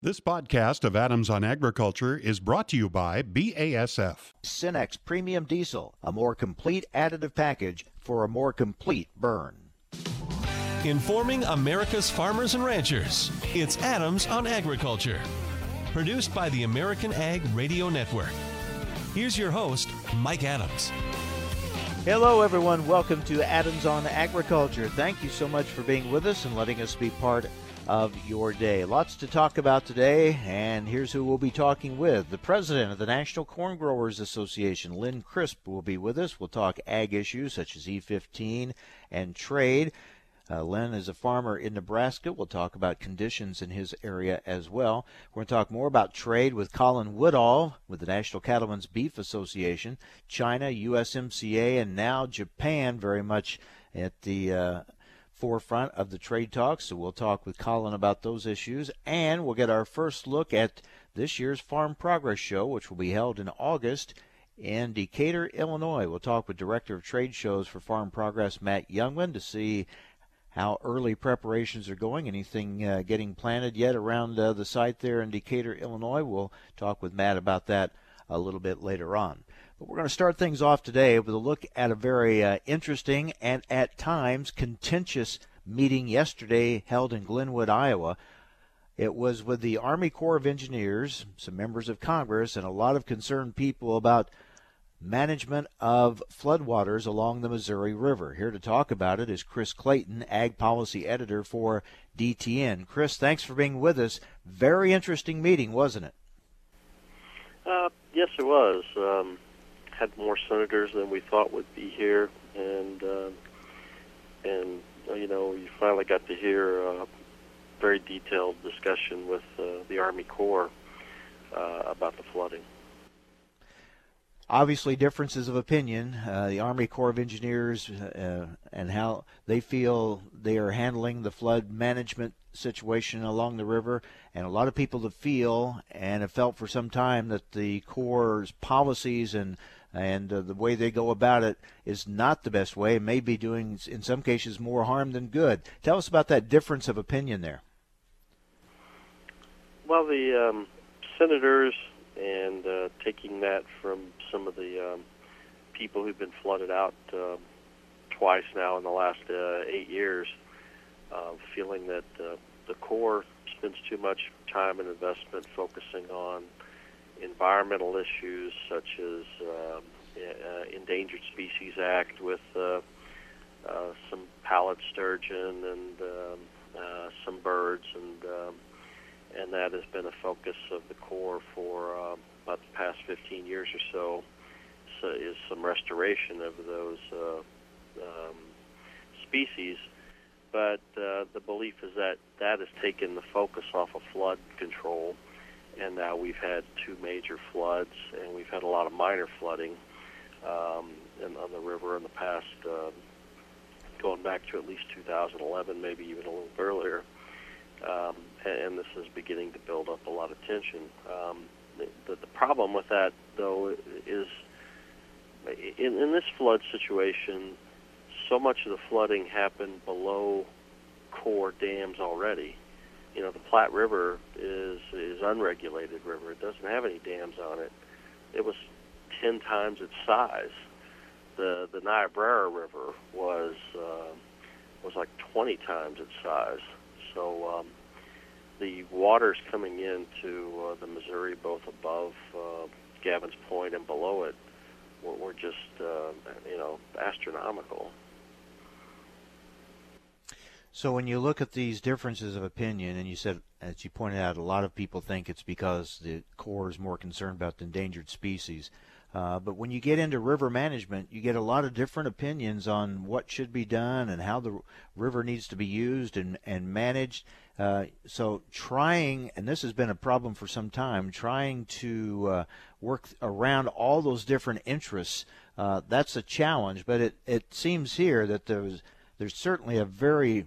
[0.00, 4.32] This podcast of Adams on Agriculture is brought to you by BASF.
[4.44, 9.56] Cenex Premium Diesel, a more complete additive package for a more complete burn.
[10.84, 15.20] Informing America's farmers and ranchers, it's Adams on Agriculture.
[15.92, 18.30] Produced by the American Ag Radio Network.
[19.16, 19.88] Here's your host,
[20.18, 20.92] Mike Adams.
[22.04, 22.86] Hello, everyone.
[22.86, 24.88] Welcome to Adams on Agriculture.
[24.90, 27.50] Thank you so much for being with us and letting us be part of
[28.26, 28.84] your day.
[28.84, 32.28] Lots to talk about today, and here's who we'll be talking with.
[32.28, 36.38] The president of the National Corn Growers Association, Lynn Chrisp, will be with us.
[36.38, 38.74] We'll talk ag issues such as E15
[39.10, 39.92] and trade.
[40.50, 42.30] Uh, Lynn is a farmer in Nebraska.
[42.30, 45.06] We'll talk about conditions in his area as well.
[45.32, 49.16] We're going to talk more about trade with Colin Woodall with the National Cattlemen's Beef
[49.16, 49.96] Association,
[50.28, 53.58] China, USMCA, and now Japan very much
[53.94, 54.80] at the uh,
[55.38, 56.86] forefront of the trade talks.
[56.86, 60.82] So we'll talk with Colin about those issues, and we'll get our first look at
[61.14, 64.14] this year's Farm Progress Show, which will be held in August
[64.56, 66.08] in Decatur, Illinois.
[66.08, 69.86] We'll talk with Director of Trade Shows for Farm Progress, Matt Jungmann, to see
[70.50, 72.26] how early preparations are going.
[72.26, 76.24] Anything uh, getting planted yet around uh, the site there in Decatur, Illinois?
[76.24, 77.92] We'll talk with Matt about that
[78.28, 79.44] a little bit later on.
[79.78, 82.58] But we're going to start things off today with a look at a very uh,
[82.66, 88.16] interesting and at times contentious meeting yesterday held in Glenwood, Iowa.
[88.96, 92.96] It was with the Army Corps of Engineers, some members of Congress, and a lot
[92.96, 94.28] of concerned people about
[95.00, 98.34] management of floodwaters along the Missouri River.
[98.34, 101.84] Here to talk about it is Chris Clayton, Ag Policy Editor for
[102.18, 102.88] DTN.
[102.88, 104.18] Chris, thanks for being with us.
[104.44, 106.14] Very interesting meeting, wasn't it?
[107.64, 108.82] Uh, yes, it was.
[108.96, 109.38] Um,
[109.98, 113.30] had more senators than we thought would be here, and uh,
[114.44, 117.06] and uh, you know you finally got to hear a
[117.80, 120.70] very detailed discussion with uh, the Army Corps
[121.56, 122.62] uh, about the flooding.
[124.50, 126.14] Obviously, differences of opinion.
[126.26, 131.30] Uh, the Army Corps of Engineers uh, and how they feel they are handling the
[131.30, 134.02] flood management situation along the river,
[134.34, 137.80] and a lot of people that feel and have felt for some time that the
[137.80, 139.58] Corps' policies and
[139.98, 142.98] and uh, the way they go about it is not the best way.
[142.98, 145.62] May be doing, in some cases, more harm than good.
[145.82, 147.62] Tell us about that difference of opinion there.
[149.88, 150.66] Well, the um,
[151.18, 151.74] senators
[152.20, 154.00] and uh, taking that from
[154.30, 155.00] some of the um,
[155.72, 157.36] people who've been flooded out uh,
[158.10, 160.26] twice now in the last uh, eight years,
[161.14, 163.24] uh, feeling that uh, the Corps
[163.56, 166.42] spends too much time and investment focusing on
[167.22, 169.82] environmental issues such as um,
[170.16, 172.80] uh, Endangered Species Act with uh,
[173.68, 176.38] uh, some pallid sturgeon and um,
[176.76, 178.54] uh, some birds, and um,
[179.38, 183.46] and that has been a focus of the Corps for uh, about the past 15
[183.46, 184.24] years or so.
[185.00, 187.38] So is some restoration of those uh,
[188.02, 188.36] um,
[189.26, 189.76] species,
[190.50, 195.14] but uh, the belief is that that has taken the focus off of flood control
[195.80, 199.76] and now we've had two major floods, and we've had a lot of minor flooding
[200.46, 200.90] um,
[201.24, 202.90] in, on the river in the past, uh,
[204.00, 207.02] going back to at least 2011, maybe even a little earlier.
[207.88, 210.88] Um, and, and this is beginning to build up a lot of tension.
[211.06, 211.44] Um,
[211.78, 213.74] the, the problem with that, though,
[214.06, 214.26] is
[215.78, 217.54] in, in this flood situation,
[218.28, 220.44] so much of the flooding happened below
[221.10, 222.56] Corps dams already
[223.18, 226.30] you know the Platte River is is unregulated river.
[226.30, 227.72] It doesn't have any dams on it.
[228.32, 228.54] It was
[229.20, 230.54] ten times its size.
[231.36, 234.14] The the Niobrara River was uh,
[234.84, 236.62] was like twenty times its size.
[237.12, 237.66] So um,
[238.60, 242.68] the waters coming into uh, the Missouri, both above uh,
[243.02, 244.36] Gavin's Point and below it,
[245.04, 246.12] were, were just uh,
[246.48, 247.90] you know astronomical.
[250.72, 254.20] So when you look at these differences of opinion, and you said, as you pointed
[254.20, 257.64] out, a lot of people think it's because the Corps is more concerned about the
[257.64, 258.70] endangered species.
[259.14, 262.68] Uh, but when you get into river management, you get a lot of different opinions
[262.68, 264.60] on what should be done and how the
[264.94, 267.24] river needs to be used and, and managed.
[267.58, 272.44] Uh, so trying, and this has been a problem for some time, trying to uh,
[272.82, 275.24] work around all those different interests,
[275.56, 276.84] uh, that's a challenge.
[276.84, 278.82] But it, it seems here that there's
[279.18, 280.46] there's certainly a very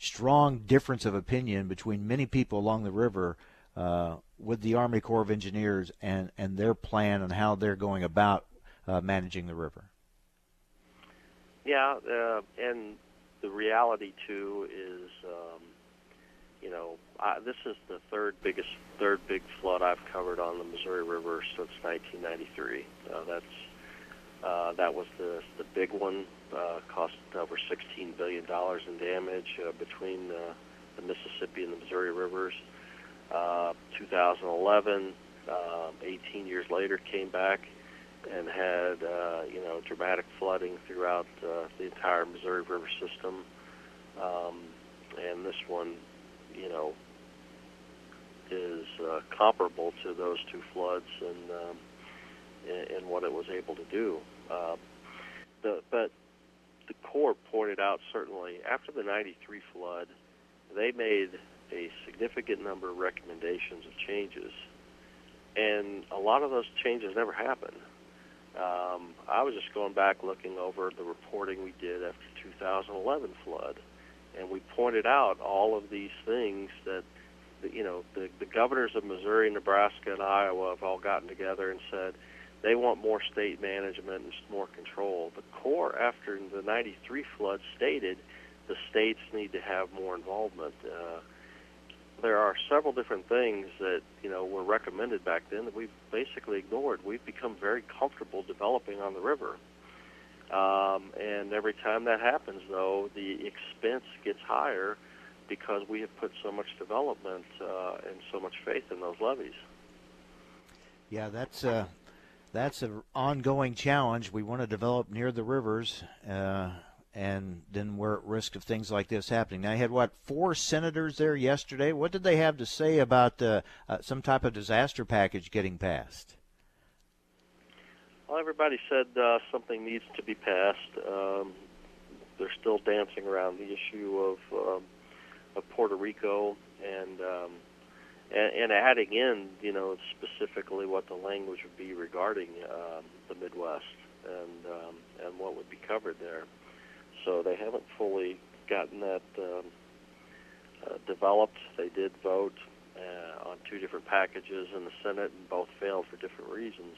[0.00, 3.36] strong difference of opinion between many people along the river
[3.76, 8.02] uh, with the Army Corps of Engineers and, and their plan and how they're going
[8.02, 8.46] about
[8.88, 9.84] uh, managing the river.
[11.66, 12.96] Yeah, uh, and
[13.42, 15.60] the reality too is, um,
[16.62, 18.68] you know, I, this is the third biggest,
[18.98, 22.86] third big flood I've covered on the Missouri River since 1993.
[23.06, 23.44] Uh, that's
[24.44, 26.24] uh, that was the the big one.
[26.52, 30.52] Uh, cost over 16 billion dollars in damage uh, between uh,
[30.96, 32.54] the Mississippi and the Missouri rivers.
[33.32, 35.12] Uh, 2011,
[35.48, 37.60] um, 18 years later, came back
[38.28, 43.44] and had uh, you know dramatic flooding throughout uh, the entire Missouri River system.
[44.20, 44.62] Um,
[45.18, 45.94] and this one,
[46.54, 46.92] you know,
[48.50, 51.76] is uh, comparable to those two floods and um,
[52.66, 54.18] in what it was able to do.
[54.50, 54.76] Uh,
[55.62, 56.10] the, but
[56.88, 60.08] the Corps pointed out certainly after the 93 flood,
[60.74, 61.30] they made
[61.72, 64.52] a significant number of recommendations of changes,
[65.56, 67.76] and a lot of those changes never happened.
[68.56, 73.76] Um, I was just going back looking over the reporting we did after 2011 flood,
[74.38, 77.04] and we pointed out all of these things that,
[77.72, 81.78] you know, the, the governors of Missouri, Nebraska, and Iowa have all gotten together and
[81.90, 82.14] said
[82.62, 85.32] they want more state management and more control.
[85.34, 88.18] The Corps, after the 93 flood, stated
[88.68, 90.74] the states need to have more involvement.
[90.84, 91.20] Uh,
[92.22, 96.58] there are several different things that you know were recommended back then that we've basically
[96.58, 97.00] ignored.
[97.04, 99.56] We've become very comfortable developing on the river,
[100.50, 104.98] um, and every time that happens, though, the expense gets higher
[105.48, 109.54] because we have put so much development uh, and so much faith in those levees.
[111.08, 111.86] Yeah, that's uh,
[112.52, 114.32] that's an ongoing challenge.
[114.32, 116.02] We want to develop near the rivers.
[116.28, 116.70] Uh,
[117.14, 119.62] and then we're at risk of things like this happening.
[119.62, 121.92] Now, I had what four senators there yesterday.
[121.92, 125.76] What did they have to say about uh, uh, some type of disaster package getting
[125.76, 126.36] passed?
[128.28, 130.78] Well, everybody said uh, something needs to be passed.
[131.08, 131.52] Um,
[132.38, 134.82] they're still dancing around the issue of um,
[135.56, 137.50] of Puerto Rico and, um,
[138.34, 143.34] and and adding in, you know, specifically what the language would be regarding um, the
[143.34, 143.84] Midwest
[144.24, 144.94] and um,
[145.24, 146.44] and what would be covered there
[147.24, 148.38] so they haven't fully
[148.68, 149.64] gotten that um,
[150.86, 151.58] uh, developed.
[151.76, 152.54] They did vote
[152.96, 156.96] uh, on two different packages in the Senate, and both failed for different reasons.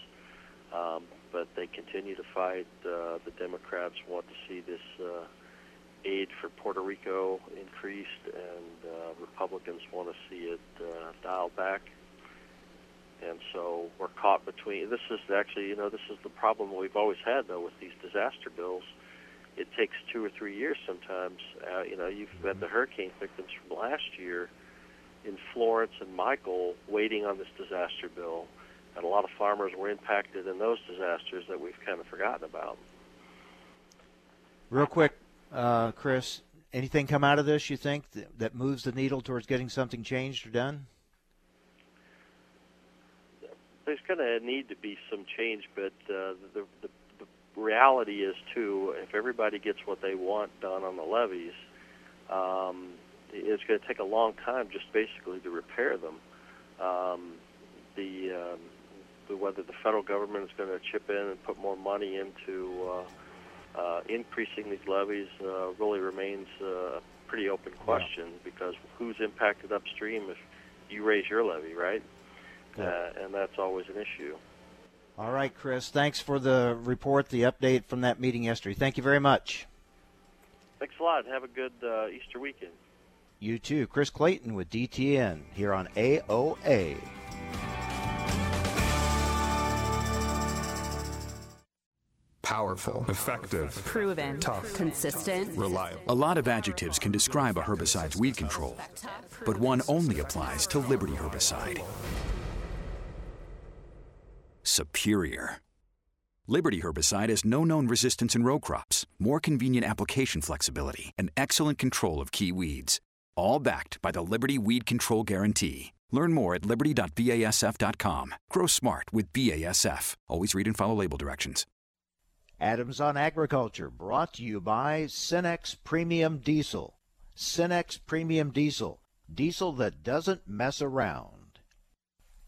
[0.74, 2.66] Um, but they continue to fight.
[2.84, 5.24] Uh, the Democrats want to see this uh,
[6.04, 11.82] aid for Puerto Rico increased, and uh, Republicans want to see it uh, dialed back.
[13.26, 14.90] And so we're caught between.
[14.90, 17.92] This is actually, you know, this is the problem we've always had though with these
[18.02, 18.82] disaster bills
[19.56, 21.38] it takes two or three years sometimes.
[21.62, 24.48] Uh, you know, you've had the hurricane victims from last year
[25.24, 28.46] in Florence and Michael waiting on this disaster bill,
[28.96, 32.44] and a lot of farmers were impacted in those disasters that we've kind of forgotten
[32.44, 32.78] about.
[34.70, 35.16] Real quick,
[35.52, 39.46] uh, Chris, anything come out of this you think that, that moves the needle towards
[39.46, 40.86] getting something changed or done?
[43.84, 46.88] There's going to need to be some change, but uh, the, the
[47.56, 51.52] reality is too, if everybody gets what they want done on the levees,
[52.30, 52.92] um,
[53.32, 56.14] it's going to take a long time just basically to repair them.
[56.80, 57.32] Um,
[57.96, 58.58] the, um,
[59.28, 62.88] the whether the federal government is going to chip in and put more money into
[62.90, 63.02] uh,
[63.78, 68.38] uh, increasing these levees uh, really remains a pretty open question yeah.
[68.44, 70.36] because who's impacted upstream if
[70.90, 72.02] you raise your levee, right?
[72.76, 72.84] Yeah.
[72.84, 74.36] Uh, and that's always an issue.
[75.18, 75.88] All right, Chris.
[75.88, 78.74] Thanks for the report, the update from that meeting yesterday.
[78.74, 79.66] Thank you very much.
[80.78, 81.26] Thanks a lot.
[81.26, 82.72] Have a good uh, Easter weekend.
[83.38, 83.86] You too.
[83.86, 86.96] Chris Clayton with DTN here on AOA.
[92.42, 96.00] Powerful, effective, proven, tough, consistent, reliable.
[96.08, 98.76] A lot of adjectives can describe a herbicide's weed control,
[99.46, 101.82] but one only applies to Liberty herbicide
[104.72, 105.58] superior.
[106.46, 111.78] Liberty herbicide has no known resistance in row crops, more convenient application flexibility, and excellent
[111.78, 113.00] control of key weeds.
[113.36, 115.92] All backed by the Liberty Weed Control Guarantee.
[116.10, 118.34] Learn more at liberty.basf.com.
[118.50, 120.16] Grow smart with BASF.
[120.28, 121.66] Always read and follow label directions.
[122.62, 126.94] Adams on Agriculture brought to you by Cenex Premium Diesel.
[127.36, 129.00] Cenex Premium Diesel.
[129.34, 131.58] Diesel that doesn't mess around.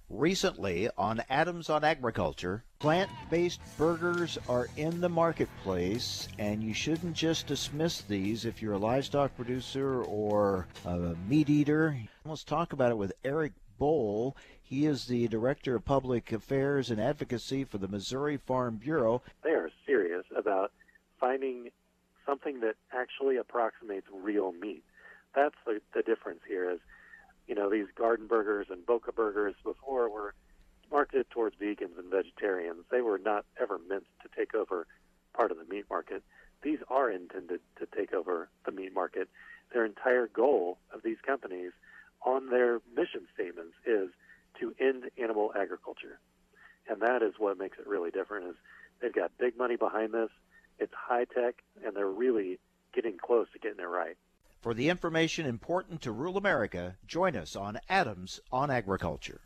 [0.08, 7.16] Recently on Adams on Agriculture, plant based burgers are in the marketplace, and you shouldn't
[7.16, 11.98] just dismiss these if you're a livestock producer or a meat eater.
[12.24, 14.34] Let's talk about it with Eric Bohl.
[14.64, 19.22] He is the Director of Public Affairs and Advocacy for the Missouri Farm Bureau.
[19.42, 20.72] They are serious about
[21.20, 21.70] finding
[22.24, 24.82] something that actually approximates real meat.
[25.34, 26.80] That's the, the difference here is
[27.46, 30.34] you know, these garden burgers and Boca burgers before were
[30.90, 32.84] marketed towards vegans and vegetarians.
[32.90, 34.86] They were not ever meant to take over
[35.34, 36.22] part of the meat market.
[36.62, 39.28] These are intended to take over the meat market.
[39.72, 41.72] Their entire goal of these companies
[42.24, 44.08] on their mission statements is
[44.60, 46.20] to end animal agriculture.
[46.88, 48.54] And that is what makes it really different is
[49.00, 50.30] they've got big money behind this.
[50.78, 52.58] It's high tech and they're really
[52.94, 54.16] getting close to getting it right.
[54.60, 59.40] For the information important to rural America, join us on Adams on Agriculture.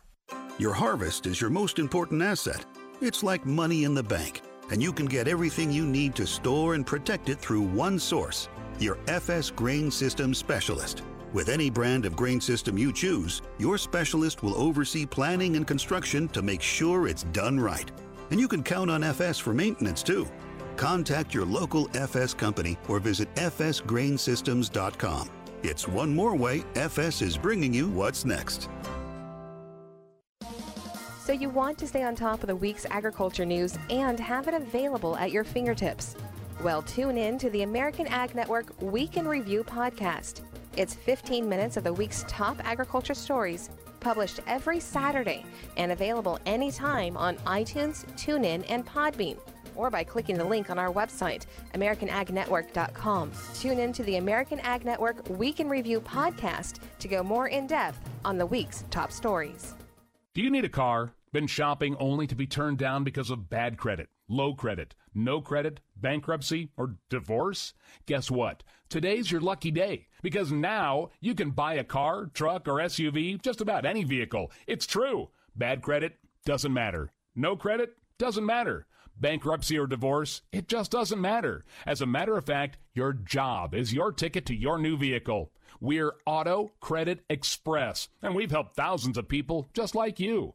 [0.59, 2.65] Your harvest is your most important asset.
[3.01, 6.75] It's like money in the bank, and you can get everything you need to store
[6.75, 8.49] and protect it through one source
[8.81, 11.03] your FS Grain System Specialist.
[11.35, 16.27] With any brand of grain system you choose, your specialist will oversee planning and construction
[16.29, 17.91] to make sure it's done right.
[18.31, 20.27] And you can count on FS for maintenance too.
[20.77, 25.31] Contact your local FS company or visit fsgrainsystems.com.
[25.63, 28.71] It's one more way FS is bringing you what's next.
[31.25, 34.55] So you want to stay on top of the week's agriculture news and have it
[34.55, 36.17] available at your fingertips.
[36.63, 40.41] Well, tune in to the American Ag Network Week in Review podcast.
[40.79, 43.69] It's 15 minutes of the week's top agriculture stories,
[43.99, 45.45] published every Saturday
[45.77, 49.39] and available anytime on iTunes, TuneIn, and Podbean,
[49.75, 53.33] or by clicking the link on our website, AmericanAgNetwork.com.
[53.55, 57.67] Tune in to the American Ag Network Week in Review podcast to go more in
[57.67, 59.75] depth on the week's top stories.
[60.33, 61.13] Do you need a car?
[61.33, 65.81] Been shopping only to be turned down because of bad credit, low credit, no credit,
[65.97, 67.75] bankruptcy, or divorce?
[68.07, 68.63] Guess what?
[68.89, 73.61] Today's your lucky day because now you can buy a car, truck, or SUV, just
[73.61, 74.51] about any vehicle.
[74.67, 75.29] It's true.
[75.57, 77.11] Bad credit doesn't matter.
[77.35, 78.87] No credit doesn't matter.
[79.21, 81.65] Bankruptcy or divorce, it just doesn't matter.
[81.85, 85.51] As a matter of fact, your job is your ticket to your new vehicle.
[85.81, 90.55] We're Auto Credit Express, and we've helped thousands of people just like you.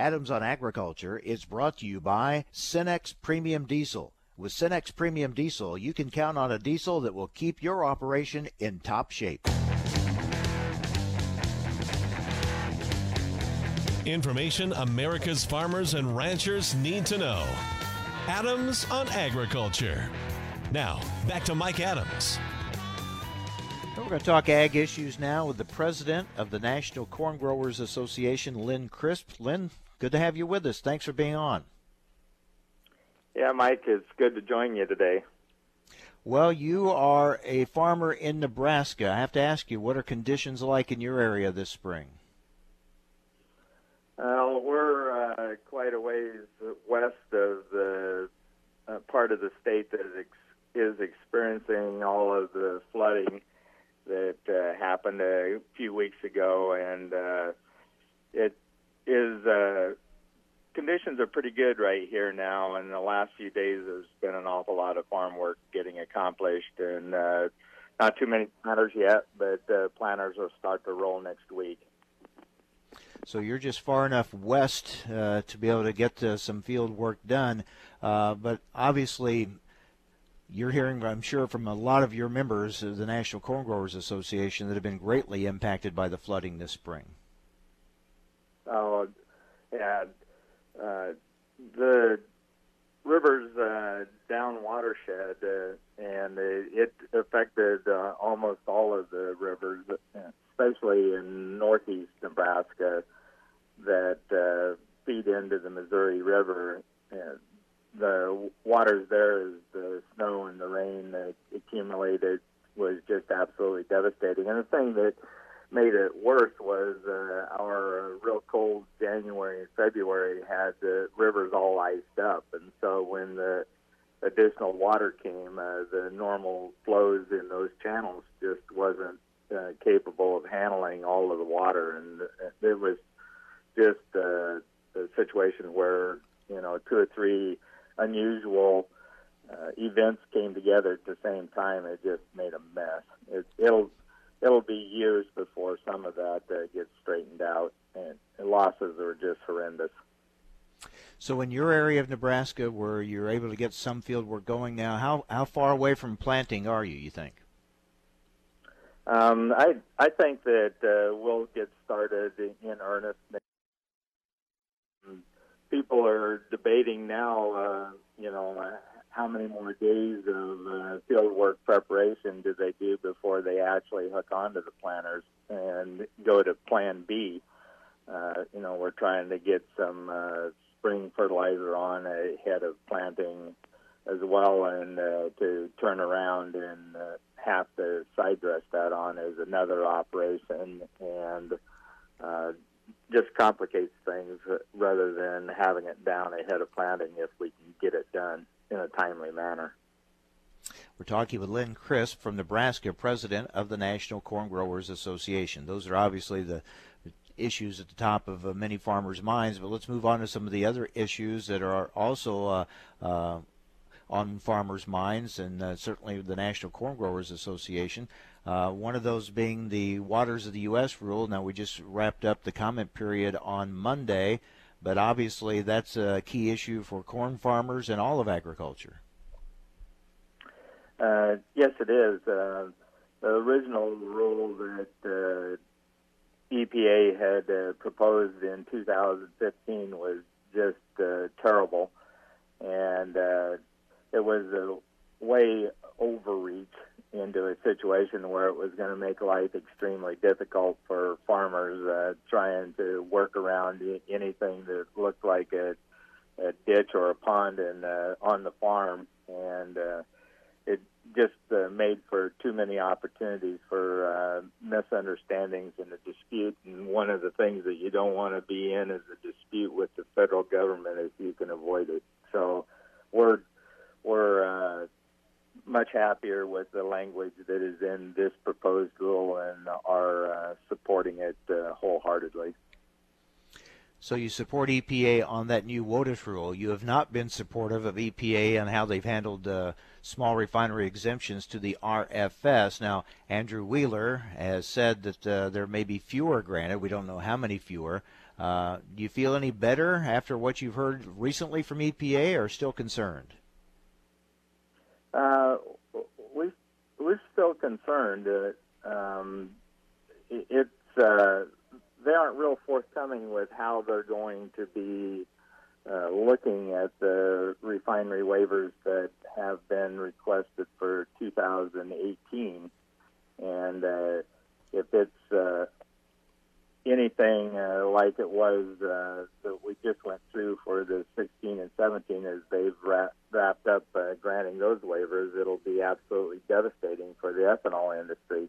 [0.00, 4.14] Adams on Agriculture is brought to you by Cenex Premium Diesel.
[4.34, 8.48] With Cenex Premium Diesel, you can count on a diesel that will keep your operation
[8.58, 9.46] in top shape.
[14.06, 17.46] Information America's farmers and ranchers need to know.
[18.26, 20.08] Adams on Agriculture.
[20.72, 22.38] Now, back to Mike Adams.
[23.98, 27.80] We're going to talk ag issues now with the president of the National Corn Growers
[27.80, 29.38] Association, Lynn Chrisp.
[29.38, 30.80] Lynn, good to have you with us.
[30.80, 31.62] Thanks for being on.
[33.36, 35.22] Yeah, Mike, it's good to join you today.
[36.24, 39.10] Well, you are a farmer in Nebraska.
[39.10, 42.08] I have to ask you, what are conditions like in your area this spring?
[44.18, 46.34] Well, we're uh, quite a ways
[46.88, 48.28] west of the
[48.86, 53.40] uh, part of the state that is, ex- is experiencing all of the flooding
[54.06, 57.52] that uh, happened a few weeks ago, and uh,
[58.34, 58.56] it
[59.10, 59.94] is uh,
[60.74, 62.76] conditions are pretty good right here now.
[62.76, 66.78] And the last few days, there's been an awful lot of farm work getting accomplished,
[66.78, 67.48] and uh,
[67.98, 71.80] not too many planters yet, but uh, planters will start to roll next week.
[73.26, 76.96] So you're just far enough west uh, to be able to get uh, some field
[76.96, 77.64] work done,
[78.02, 79.48] uh, but obviously.
[80.52, 83.94] You're hearing, I'm sure, from a lot of your members of the National Corn Growers
[83.94, 87.04] Association that have been greatly impacted by the flooding this spring.
[88.70, 89.08] Oh,
[89.72, 90.04] yeah.
[90.80, 91.12] Uh,
[91.76, 92.20] the
[93.04, 99.84] river's uh, down watershed, uh, and it, it affected uh, almost all of the rivers,
[100.50, 103.02] especially in northeast Nebraska,
[103.84, 106.82] that uh, feed into the Missouri River.
[107.10, 107.38] And
[107.98, 112.40] the waters there, as the snow and the rain that accumulated,
[112.76, 114.46] was just absolutely devastating.
[114.46, 115.14] And the thing that
[115.72, 121.52] made it worse was uh, our uh, real cold January and February had the rivers
[121.54, 123.64] all iced up, and so when the
[124.22, 129.18] additional water came, uh, the normal flows in those channels just wasn't
[129.54, 132.20] uh, capable of handling all of the water, and
[132.62, 132.96] it was
[133.76, 134.58] just uh,
[134.98, 137.58] a situation where you know two or three
[137.98, 138.88] unusual
[139.50, 141.86] uh, events came together at the same time.
[141.86, 143.02] It just made a mess.
[143.30, 143.90] It, it'll
[144.42, 149.14] it'll be years before some of that uh, gets straightened out, and, and losses are
[149.14, 149.90] just horrendous.
[151.18, 154.74] So, in your area of Nebraska, where you're able to get some field work going
[154.74, 156.96] now, how how far away from planting are you?
[156.96, 157.34] You think?
[159.06, 163.18] Um, I I think that uh, we'll get started in earnest.
[165.70, 167.52] People are debating now.
[167.52, 168.54] Uh, you know,
[169.10, 174.08] how many more days of uh, field work preparation do they do before they actually
[174.10, 177.42] hook onto the planters and go to Plan B?
[178.08, 183.54] Uh, you know, we're trying to get some uh, spring fertilizer on ahead of planting
[184.10, 189.18] as well, and uh, to turn around and uh, have to side dress that on
[189.18, 191.52] is another operation, and
[192.22, 192.52] uh,
[193.12, 194.38] just complicates things
[194.74, 198.78] rather than having it down ahead of planting if we can get it done in
[198.78, 199.74] a timely manner.
[200.98, 205.66] We're talking with Lynn Chrisp from Nebraska, president of the National Corn Growers Association.
[205.66, 206.62] Those are obviously the
[207.40, 209.58] issues at the top of uh, many farmers' minds.
[209.58, 212.64] But let's move on to some of the other issues that are also uh,
[213.02, 213.38] uh,
[214.08, 218.08] on farmers' minds, and uh, certainly the National Corn Growers Association.
[218.46, 221.00] Uh, one of those being the Waters of the U.S.
[221.00, 221.26] rule.
[221.26, 224.40] Now, we just wrapped up the comment period on Monday,
[224.82, 229.00] but obviously that's a key issue for corn farmers and all of agriculture.
[230.98, 232.20] Uh, yes, it is.
[232.24, 232.72] the
[233.22, 235.58] original rule that
[236.52, 240.18] EPA had uh, proposed in 2015 was
[240.52, 241.90] just uh, terrible,
[242.60, 243.56] and uh,
[244.12, 244.76] it was a
[245.24, 245.68] way
[246.00, 246.66] overreach
[247.12, 252.14] into a situation where it was going to make life extremely difficult for farmers uh,
[252.28, 255.74] trying to work around anything that looked like a,
[256.38, 260.02] a ditch or a pond in, uh, on the farm, and uh,
[260.66, 260.80] it
[261.16, 266.56] just uh, made for too many opportunities for uh, misunderstandings and a dispute.
[266.64, 269.74] And one of the things that you don't want to be in is a dispute
[269.74, 272.04] with the federal government if you can avoid it.
[272.30, 272.66] So
[273.10, 273.40] we're
[274.04, 274.86] we're uh,
[275.66, 281.18] much happier with the language that is in this proposed rule and are uh, supporting
[281.18, 282.54] it uh, wholeheartedly.
[284.02, 286.54] So you support EPA on that new WOTUS rule.
[286.54, 291.44] You have not been supportive of EPA and how they've handled uh, small refinery exemptions
[291.48, 292.80] to the RFS.
[292.80, 296.78] Now, Andrew Wheeler has said that uh, there may be fewer granted.
[296.78, 298.02] We don't know how many fewer.
[298.38, 302.72] Uh, do you feel any better after what you've heard recently from EPA, or still
[302.72, 303.34] concerned?
[305.12, 305.56] Uh,
[306.34, 306.50] we
[306.98, 308.26] we're still concerned.
[308.84, 309.50] Um,
[310.28, 311.44] it's uh,
[312.04, 315.26] they aren't real forthcoming with how they're going to be
[315.90, 322.70] uh, looking at the refinery waivers that have been requested for 2018,
[323.42, 324.22] and uh,
[324.72, 325.64] if it's uh,
[326.86, 331.70] anything uh, like it was uh, that we just went through for the 16 and
[331.76, 337.32] 17, as they've wrapped, wrapped up uh, granting those waivers, it'll be absolutely devastating for
[337.32, 338.48] the ethanol industry,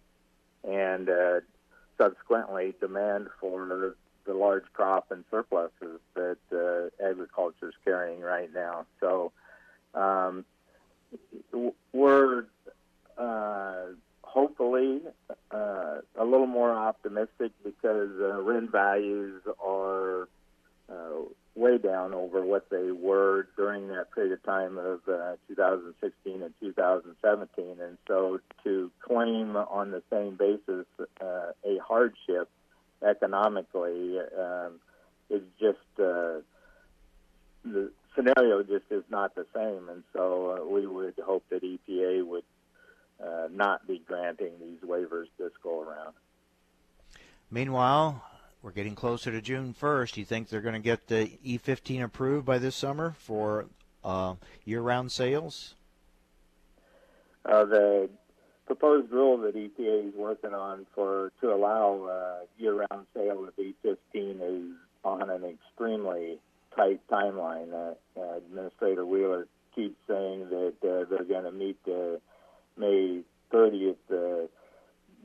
[0.64, 1.10] and
[1.98, 8.86] subsequently demand for the large crop and surpluses that uh, agriculture is carrying right now.
[9.00, 9.32] So
[9.94, 10.46] um,
[11.92, 12.46] we're
[13.18, 13.86] uh,
[14.32, 15.02] hopefully
[15.52, 20.30] uh, a little more optimistic because uh, RIN values are
[20.90, 26.42] uh, way down over what they were during that period of time of uh, 2016
[26.42, 27.66] and 2017.
[27.82, 30.86] And so to claim on the same basis
[31.20, 32.50] uh, a hardship
[33.06, 34.80] economically um,
[35.30, 36.40] is just uh,
[37.66, 39.90] the scenario just is not the same.
[39.90, 42.44] And so uh, we would hope that EPA would
[43.24, 46.14] uh, not be granting these waivers this go around.
[47.50, 48.24] Meanwhile,
[48.62, 50.14] we're getting closer to June 1st.
[50.14, 53.66] Do you think they're going to get the E15 approved by this summer for
[54.04, 55.76] uh, year-round sales?
[57.46, 58.10] Uh, the
[58.68, 63.96] proposed rule that EPA is working on for to allow uh, year-round sale of E15
[64.42, 66.38] is on an extremely
[66.76, 67.74] tight timeline.
[67.74, 72.22] Uh, uh, Administrator Wheeler keeps saying that uh, they're going to meet the
[72.82, 73.22] May
[73.54, 74.48] 30th uh,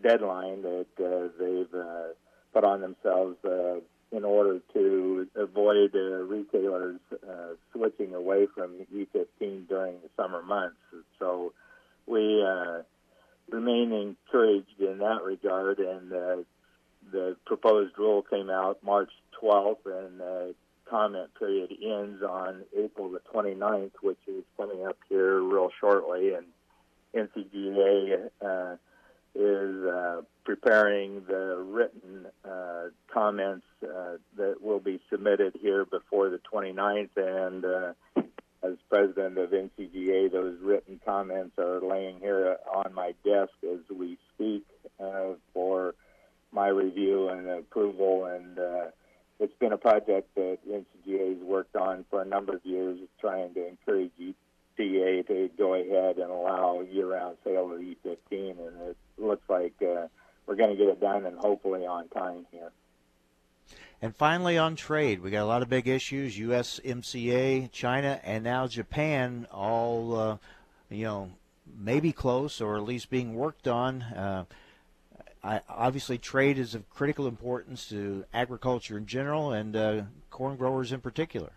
[0.03, 2.09] deadline that uh, they've uh,
[2.53, 3.77] put on themselves uh,
[4.13, 10.77] in order to avoid uh, retailers uh, switching away from E15 during the summer months.
[11.19, 11.53] So
[12.07, 12.83] we uh,
[13.51, 16.37] remain encouraged in that regard, and uh,
[17.11, 19.11] the proposed rule came out March
[19.43, 20.55] 12th, and the
[20.89, 26.47] comment period ends on April the 29th, which is coming up here real shortly, and
[27.17, 28.77] NCGA uh,
[29.35, 36.41] is uh, preparing the written uh, comments uh, that will be submitted here before the
[36.53, 37.11] 29th.
[37.17, 37.93] And uh,
[38.63, 44.19] as president of NCGA, those written comments are laying here on my desk as we
[44.35, 44.65] speak
[45.01, 45.95] uh, for
[46.53, 48.27] my review and approval.
[48.27, 48.59] And
[49.39, 53.53] it's been a project that NCGA has worked on for a number of years, trying
[53.55, 54.13] to encourage
[54.79, 60.07] EPA to go ahead and allow year-round sale of E15, and it looks like uh,
[60.47, 62.71] we're going to get it done and hopefully on time here.
[64.03, 68.67] And finally, on trade, we got a lot of big issues: USMCA, China, and now
[68.67, 69.47] Japan.
[69.51, 70.37] All uh,
[70.91, 71.31] you know,
[71.79, 74.03] maybe close or at least being worked on.
[74.03, 74.45] Uh,
[75.43, 80.93] I, obviously, trade is of critical importance to agriculture in general and uh, corn growers
[80.93, 81.53] in particular.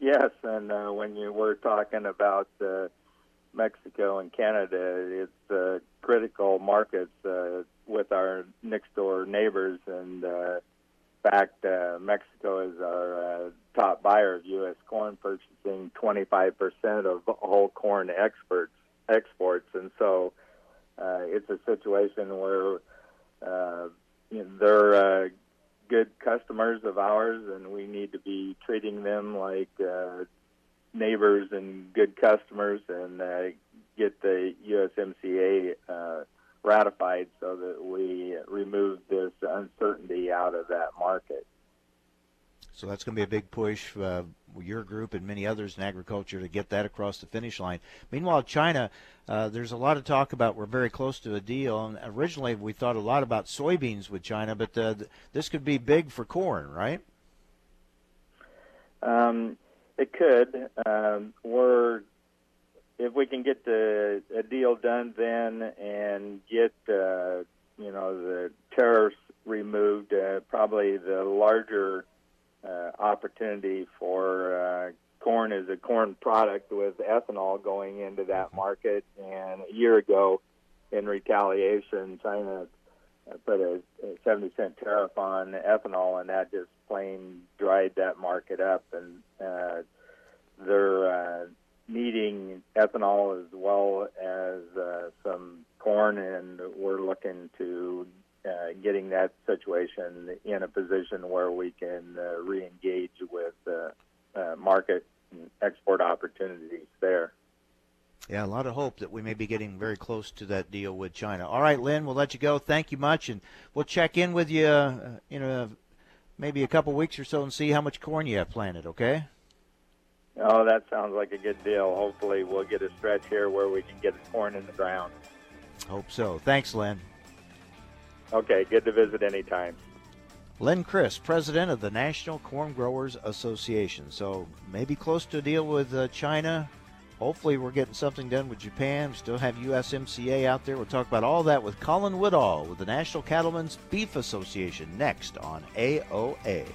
[0.00, 2.88] Yes, and uh, when you were talking about uh,
[3.52, 9.80] Mexico and Canada, it's uh, critical markets uh, with our next door neighbors.
[9.86, 10.60] And uh,
[11.24, 14.76] in fact, uh, Mexico is our uh, top buyer of U.S.
[14.88, 16.52] corn, purchasing 25%
[17.04, 18.72] of whole corn exports.
[19.10, 20.34] Exports, and so
[20.98, 22.74] uh, it's a situation where
[23.40, 23.88] uh,
[24.30, 25.28] they're uh,
[25.88, 30.24] good customers of ours, and we need to be treating them like uh,
[30.92, 33.42] neighbors and good customers, and uh,
[33.96, 36.24] get the USMCA uh,
[36.62, 41.46] ratified so that we remove this uncertainty out of that market.
[42.78, 44.22] So that's going to be a big push for uh,
[44.62, 47.80] your group and many others in agriculture to get that across the finish line.
[48.12, 48.88] Meanwhile, China,
[49.28, 51.86] uh, there's a lot of talk about we're very close to a deal.
[51.86, 54.94] And originally, we thought a lot about soybeans with China, but uh,
[55.32, 57.00] this could be big for corn, right?
[59.02, 59.56] Um,
[59.96, 60.70] it could.
[60.86, 62.02] Um, we're
[63.00, 67.42] if we can get the a deal done then and get uh,
[67.76, 72.04] you know the tariffs removed, uh, probably the larger
[72.66, 79.04] uh, opportunity for uh, corn is a corn product with ethanol going into that market.
[79.18, 80.40] And a year ago,
[80.90, 82.66] in retaliation, China
[83.30, 88.18] uh, put a, a 70 cent tariff on ethanol, and that just plain dried that
[88.18, 88.84] market up.
[88.92, 89.82] And uh,
[90.58, 91.46] they're uh,
[91.88, 98.06] needing ethanol as well as uh, some corn, and we're looking to
[98.44, 103.90] uh, getting that situation in a position where we can uh, re-engage with uh,
[104.38, 107.32] uh, market and export opportunities there.
[108.28, 110.96] Yeah, a lot of hope that we may be getting very close to that deal
[110.96, 111.48] with China.
[111.48, 112.58] All right, Lynn, we'll let you go.
[112.58, 113.40] Thank you much, and
[113.72, 115.70] we'll check in with you, uh, you know,
[116.36, 118.86] maybe a couple weeks or so, and see how much corn you have planted.
[118.86, 119.24] Okay?
[120.40, 121.94] Oh, that sounds like a good deal.
[121.94, 125.12] Hopefully, we'll get a stretch here where we can get corn in the ground.
[125.88, 126.38] Hope so.
[126.38, 127.00] Thanks, Lynn.
[128.32, 129.74] Okay, good to visit anytime.
[130.60, 134.10] Lynn Chrisp, president of the National Corn Growers Association.
[134.10, 136.68] So maybe close to a deal with uh, China.
[137.18, 139.10] Hopefully, we're getting something done with Japan.
[139.10, 140.76] We still have USMCA out there.
[140.76, 145.38] We'll talk about all that with Colin Woodall with the National Cattlemen's Beef Association next
[145.38, 146.66] on AOA.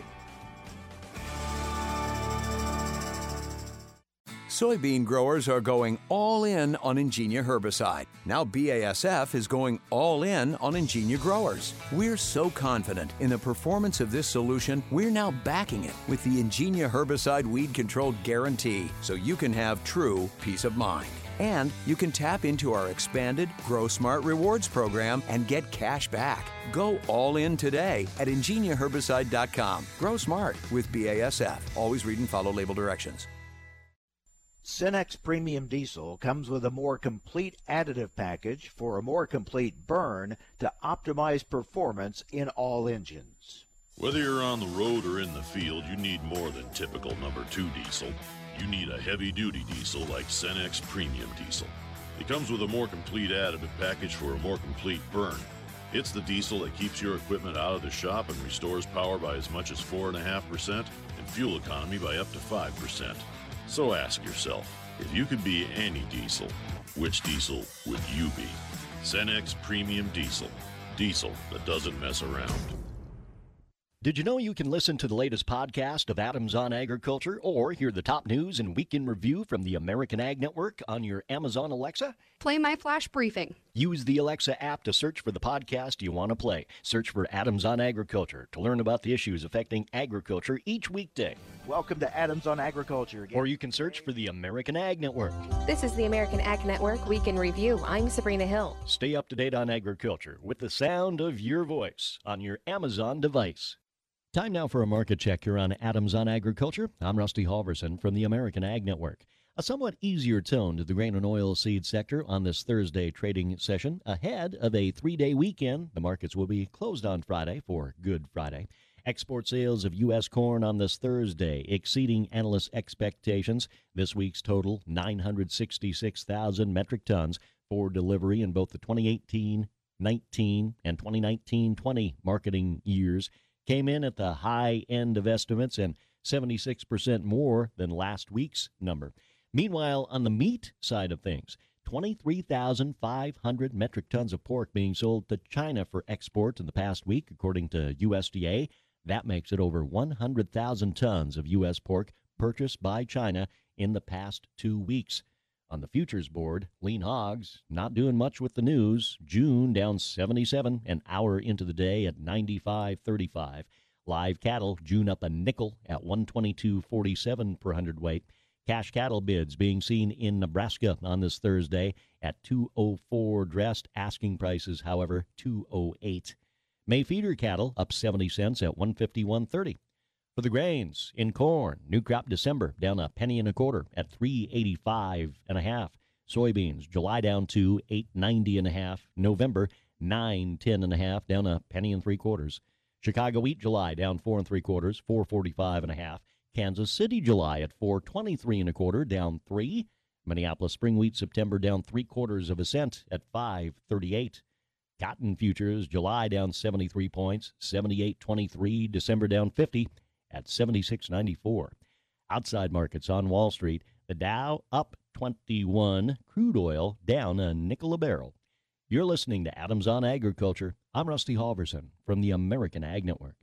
[4.53, 8.05] Soybean growers are going all in on Engenia herbicide.
[8.23, 11.73] Now BASF is going all in on Engenia growers.
[11.91, 16.39] We're so confident in the performance of this solution, we're now backing it with the
[16.43, 21.09] Engenia herbicide weed control guarantee so you can have true peace of mind.
[21.39, 26.47] And you can tap into our expanded Grow Smart Rewards program and get cash back.
[26.71, 29.87] Go all in today at engeniaherbicide.com.
[29.97, 31.59] Grow smart with BASF.
[31.75, 33.27] Always read and follow label directions.
[34.65, 40.37] Cenex Premium Diesel comes with a more complete additive package for a more complete burn
[40.59, 43.65] to optimize performance in all engines.
[43.97, 47.45] Whether you're on the road or in the field, you need more than typical number
[47.51, 48.13] 2 diesel.
[48.57, 51.67] You need a heavy duty diesel like Cenex Premium Diesel.
[52.21, 55.35] It comes with a more complete additive package for a more complete burn.
[55.91, 59.35] It's the diesel that keeps your equipment out of the shop and restores power by
[59.35, 60.87] as much as 4.5% and
[61.27, 63.15] fuel economy by up to 5%.
[63.67, 66.47] So ask yourself, if you could be any diesel,
[66.95, 68.47] which diesel would you be?
[69.03, 70.49] Cenex Premium Diesel.
[70.95, 72.53] Diesel that doesn't mess around.
[74.03, 77.71] Did you know you can listen to the latest podcast of Adams on Agriculture or
[77.71, 81.71] hear the top news and weekend review from the American Ag Network on your Amazon
[81.71, 82.13] Alexa?
[82.43, 86.27] Play my flash briefing Use the Alexa app to search for the podcast you want
[86.27, 86.65] to play.
[86.81, 91.37] Search for Adams on Agriculture to learn about the issues affecting agriculture each weekday.
[91.65, 93.23] Welcome to Adams on Agriculture.
[93.23, 93.39] Again.
[93.39, 95.31] Or you can search for the American Ag Network.
[95.65, 97.79] This is the American Ag Network Week in Review.
[97.85, 98.75] I'm Sabrina Hill.
[98.85, 103.21] Stay up to date on agriculture with the sound of your voice on your Amazon
[103.21, 103.77] device.
[104.33, 106.89] Time now for a market check here on Adams on Agriculture.
[106.99, 109.27] I'm Rusty Halverson from the American Ag Network.
[109.55, 113.55] A somewhat easier tone to the grain and oil seed sector on this Thursday trading
[113.59, 115.91] session ahead of a three day weekend.
[115.93, 118.67] The markets will be closed on Friday for Good Friday.
[119.05, 120.27] Export sales of U.S.
[120.27, 123.69] corn on this Thursday exceeding analyst expectations.
[123.93, 127.37] This week's total 966,000 metric tons
[127.69, 129.67] for delivery in both the 2018
[129.99, 133.29] 19 and 2019 20 marketing years
[133.67, 139.13] came in at the high end of estimates and 76% more than last week's number.
[139.55, 145.39] Meanwhile, on the meat side of things, 23,500 metric tons of pork being sold to
[145.47, 148.69] China for export in the past week, according to USDA.
[149.05, 151.77] That makes it over 100,000 tons of U.S.
[151.77, 155.21] pork purchased by China in the past two weeks.
[155.69, 159.19] On the futures board, lean hogs not doing much with the news.
[159.23, 163.65] June down 77, an hour into the day at 95.35.
[164.07, 168.23] Live cattle, June up a nickel at 122.47 per hundredweight.
[168.65, 173.89] Cash cattle bids being seen in Nebraska on this Thursday at 204 dressed.
[173.93, 176.35] Asking prices, however, 208.
[176.87, 179.79] May feeder cattle up 70 cents at 151.30.
[180.35, 184.09] For the grains, in corn, new crop December down a penny and a quarter at
[184.09, 185.91] 385 and a half.
[186.27, 189.07] Soybeans, July down to 890 and a half.
[189.17, 189.67] November,
[189.99, 192.61] 910 and a half, down a penny and three quarters.
[193.01, 196.21] Chicago wheat July down four and three quarters, 445 and a half.
[196.55, 199.87] Kansas City July at 423 and a quarter, down three.
[200.25, 204.43] Minneapolis spring wheat September down three quarters of a cent at 538.
[204.99, 208.91] Cotton futures July down 73 points, 78.23.
[208.91, 209.87] December down 50
[210.31, 211.69] at 76.94.
[212.29, 217.97] Outside markets on Wall Street, the Dow up 21, crude oil down a nickel a
[217.97, 218.35] barrel.
[218.87, 220.75] You're listening to Adams on Agriculture.
[220.93, 223.42] I'm Rusty Halverson from the American Ag Network.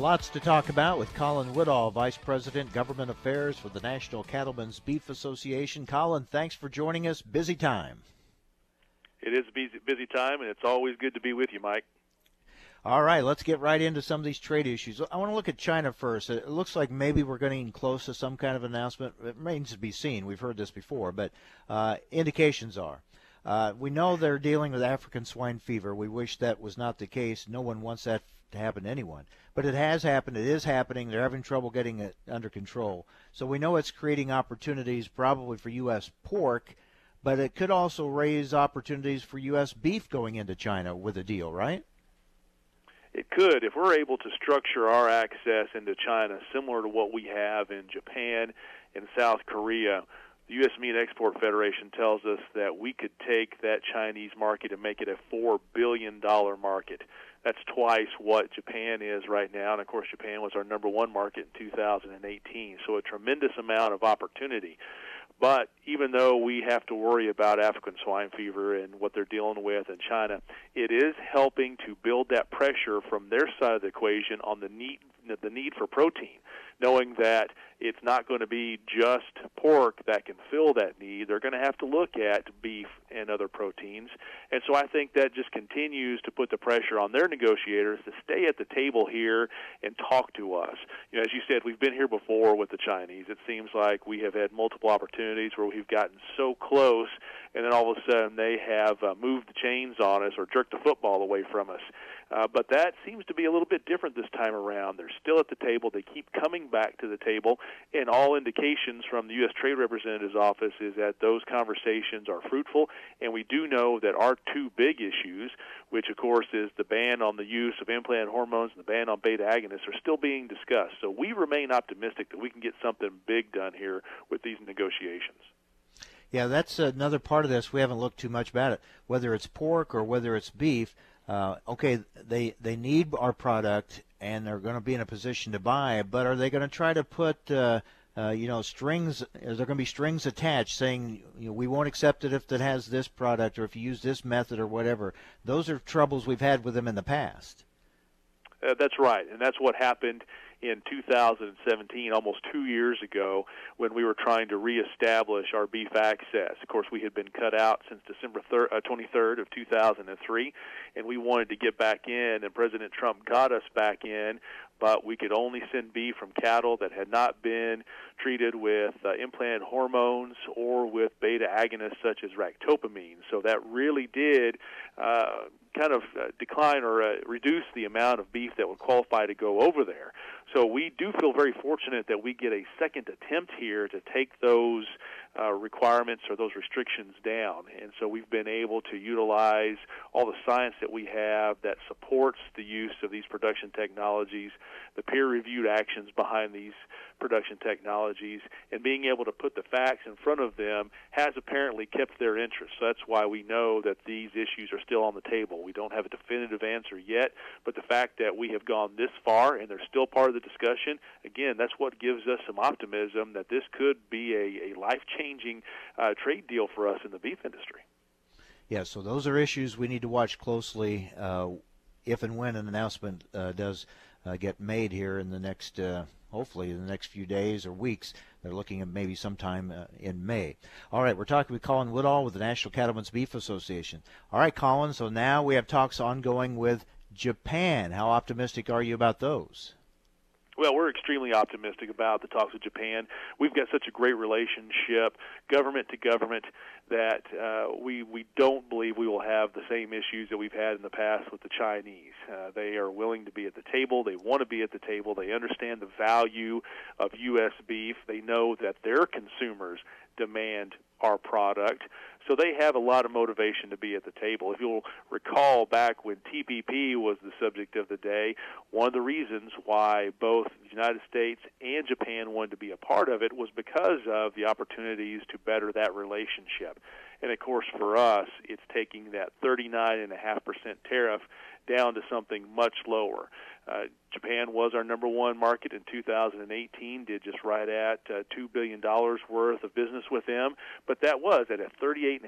[0.00, 4.80] Lots to talk about with Colin Woodall, Vice President, Government Affairs for the National Cattlemen's
[4.80, 5.84] Beef Association.
[5.84, 7.20] Colin, thanks for joining us.
[7.20, 7.98] Busy time.
[9.20, 11.84] It is a busy, busy time, and it's always good to be with you, Mike.
[12.82, 15.02] All right, let's get right into some of these trade issues.
[15.12, 16.30] I want to look at China first.
[16.30, 19.16] It looks like maybe we're getting close to some kind of announcement.
[19.22, 20.24] It remains to be seen.
[20.24, 21.30] We've heard this before, but
[21.68, 23.02] uh, indications are.
[23.44, 25.94] Uh, we know they're dealing with African swine fever.
[25.94, 27.46] We wish that was not the case.
[27.46, 29.26] No one wants that to happen to anyone.
[29.54, 30.36] But it has happened.
[30.36, 31.08] It is happening.
[31.08, 33.06] They're having trouble getting it under control.
[33.32, 36.10] So we know it's creating opportunities probably for U.S.
[36.22, 36.74] pork,
[37.22, 39.72] but it could also raise opportunities for U.S.
[39.72, 41.84] beef going into China with a deal, right?
[43.12, 43.64] It could.
[43.64, 47.84] If we're able to structure our access into China similar to what we have in
[47.92, 48.52] Japan
[48.94, 50.02] and South Korea,
[50.46, 50.70] the U.S.
[50.78, 55.08] Meat Export Federation tells us that we could take that Chinese market and make it
[55.08, 57.02] a $4 billion market.
[57.44, 59.72] That's twice what Japan is right now.
[59.72, 62.78] And of course, Japan was our number one market in 2018.
[62.86, 64.76] So a tremendous amount of opportunity.
[65.40, 69.64] But even though we have to worry about African swine fever and what they're dealing
[69.64, 70.42] with in China,
[70.74, 74.68] it is helping to build that pressure from their side of the equation on the
[74.68, 74.98] need
[75.42, 76.40] the need for protein,
[76.80, 81.28] knowing that it's not going to be just pork that can fill that need.
[81.28, 84.10] They're going to have to look at beef and other proteins.
[84.52, 88.12] And so I think that just continues to put the pressure on their negotiators to
[88.22, 89.48] stay at the table here
[89.82, 90.76] and talk to us.
[91.10, 93.24] You know, as you said, we've been here before with the Chinese.
[93.28, 97.08] It seems like we have had multiple opportunities where we've gotten so close
[97.54, 100.46] and then all of a sudden they have uh, moved the chains on us or
[100.52, 101.80] jerked the football away from us.
[102.30, 104.96] Uh, but that seems to be a little bit different this time around.
[104.96, 105.90] They're still at the table.
[105.92, 107.58] They keep coming back to the table,
[107.92, 109.52] and all indications from the U.S.
[109.60, 112.88] Trade Representative's office is that those conversations are fruitful.
[113.20, 115.50] And we do know that our two big issues,
[115.90, 119.08] which of course is the ban on the use of implant hormones and the ban
[119.08, 120.94] on beta agonists, are still being discussed.
[121.00, 125.42] So we remain optimistic that we can get something big done here with these negotiations.
[126.30, 127.72] Yeah, that's another part of this.
[127.72, 128.80] We haven't looked too much about it.
[129.08, 130.94] Whether it's pork or whether it's beef,
[131.30, 135.52] uh, okay, they they need our product and they're going to be in a position
[135.52, 136.02] to buy.
[136.02, 137.82] But are they going to try to put uh,
[138.18, 139.22] uh, you know strings?
[139.40, 142.50] Is there going to be strings attached saying you know, we won't accept it if
[142.50, 145.14] it has this product or if you use this method or whatever?
[145.44, 147.62] Those are troubles we've had with them in the past.
[148.60, 150.24] Uh, that's right, and that's what happened
[150.62, 153.46] in 2017, almost two years ago,
[153.78, 156.54] when we were trying to reestablish our beef access.
[156.62, 160.52] Of course, we had been cut out since December 3rd, uh, 23rd of 2003,
[160.96, 164.40] and we wanted to get back in, and President Trump got us back in,
[164.78, 167.84] but we could only send beef from cattle that had not been
[168.18, 169.12] treated with uh,
[169.62, 173.16] hormones or with beta agonists such as ractopamine.
[173.30, 174.56] So that really did
[174.98, 175.44] uh,
[175.76, 179.34] kind of uh, decline or uh, reduce the amount of beef that would qualify to
[179.34, 180.12] go over there.
[180.54, 184.40] So we do feel very fortunate that we get a second attempt here to take
[184.40, 184.86] those
[185.38, 187.62] uh, requirements or those restrictions down.
[187.80, 189.76] And so we've been able to utilize
[190.12, 194.50] all the science that we have that supports the use of these production technologies,
[194.96, 196.72] the peer reviewed actions behind these
[197.20, 198.40] production technologies,
[198.72, 202.36] and being able to put the facts in front of them has apparently kept their
[202.36, 202.72] interest.
[202.80, 205.62] So that's why we know that these issues are still on the table.
[205.62, 207.32] We don't have a definitive answer yet,
[207.64, 210.40] but the fact that we have gone this far and they're still part of the
[210.40, 215.00] discussion, again, that's what gives us some optimism that this could be a, a life
[215.06, 215.19] changing
[215.98, 217.80] uh, trade deal for us in the beef industry.
[218.68, 221.48] Yeah, so those are issues we need to watch closely uh,
[222.06, 223.86] if and when an announcement uh, does
[224.24, 227.72] uh, get made here in the next, uh, hopefully, in the next few days or
[227.72, 228.14] weeks.
[228.42, 230.56] They're looking at maybe sometime uh, in May.
[230.92, 234.02] All right, we're talking with Colin Woodall with the National Cattlemen's Beef Association.
[234.32, 237.92] All right, Colin, so now we have talks ongoing with Japan.
[237.92, 239.74] How optimistic are you about those?
[240.60, 243.06] Well, we're extremely optimistic about the talks with Japan.
[243.38, 245.16] We've got such a great relationship,
[245.50, 246.44] government to government,
[246.90, 250.76] that uh, we we don't believe we will have the same issues that we've had
[250.76, 252.12] in the past with the Chinese.
[252.30, 254.04] Uh, they are willing to be at the table.
[254.04, 255.14] They want to be at the table.
[255.14, 256.60] They understand the value
[256.98, 257.52] of U.S.
[257.66, 257.96] beef.
[258.06, 259.80] They know that their consumers
[260.18, 261.82] demand our product.
[262.28, 264.52] So they have a lot of motivation to be at the table.
[264.52, 268.36] If you'll recall back when TPP was the subject of the day,
[268.70, 272.76] one of the reasons why both the United States and Japan wanted to be a
[272.76, 276.78] part of it was because of the opportunities to better that relationship.
[277.22, 280.08] And of course, for us, it's taking that 39.5%
[280.88, 281.22] tariff
[281.70, 283.28] down to something much lower.
[283.70, 288.52] Uh, Japan was our number one market in 2018, did just right at uh, $2
[288.52, 288.80] billion
[289.28, 290.54] worth of business with them,
[290.86, 292.26] but that was at a 38.5%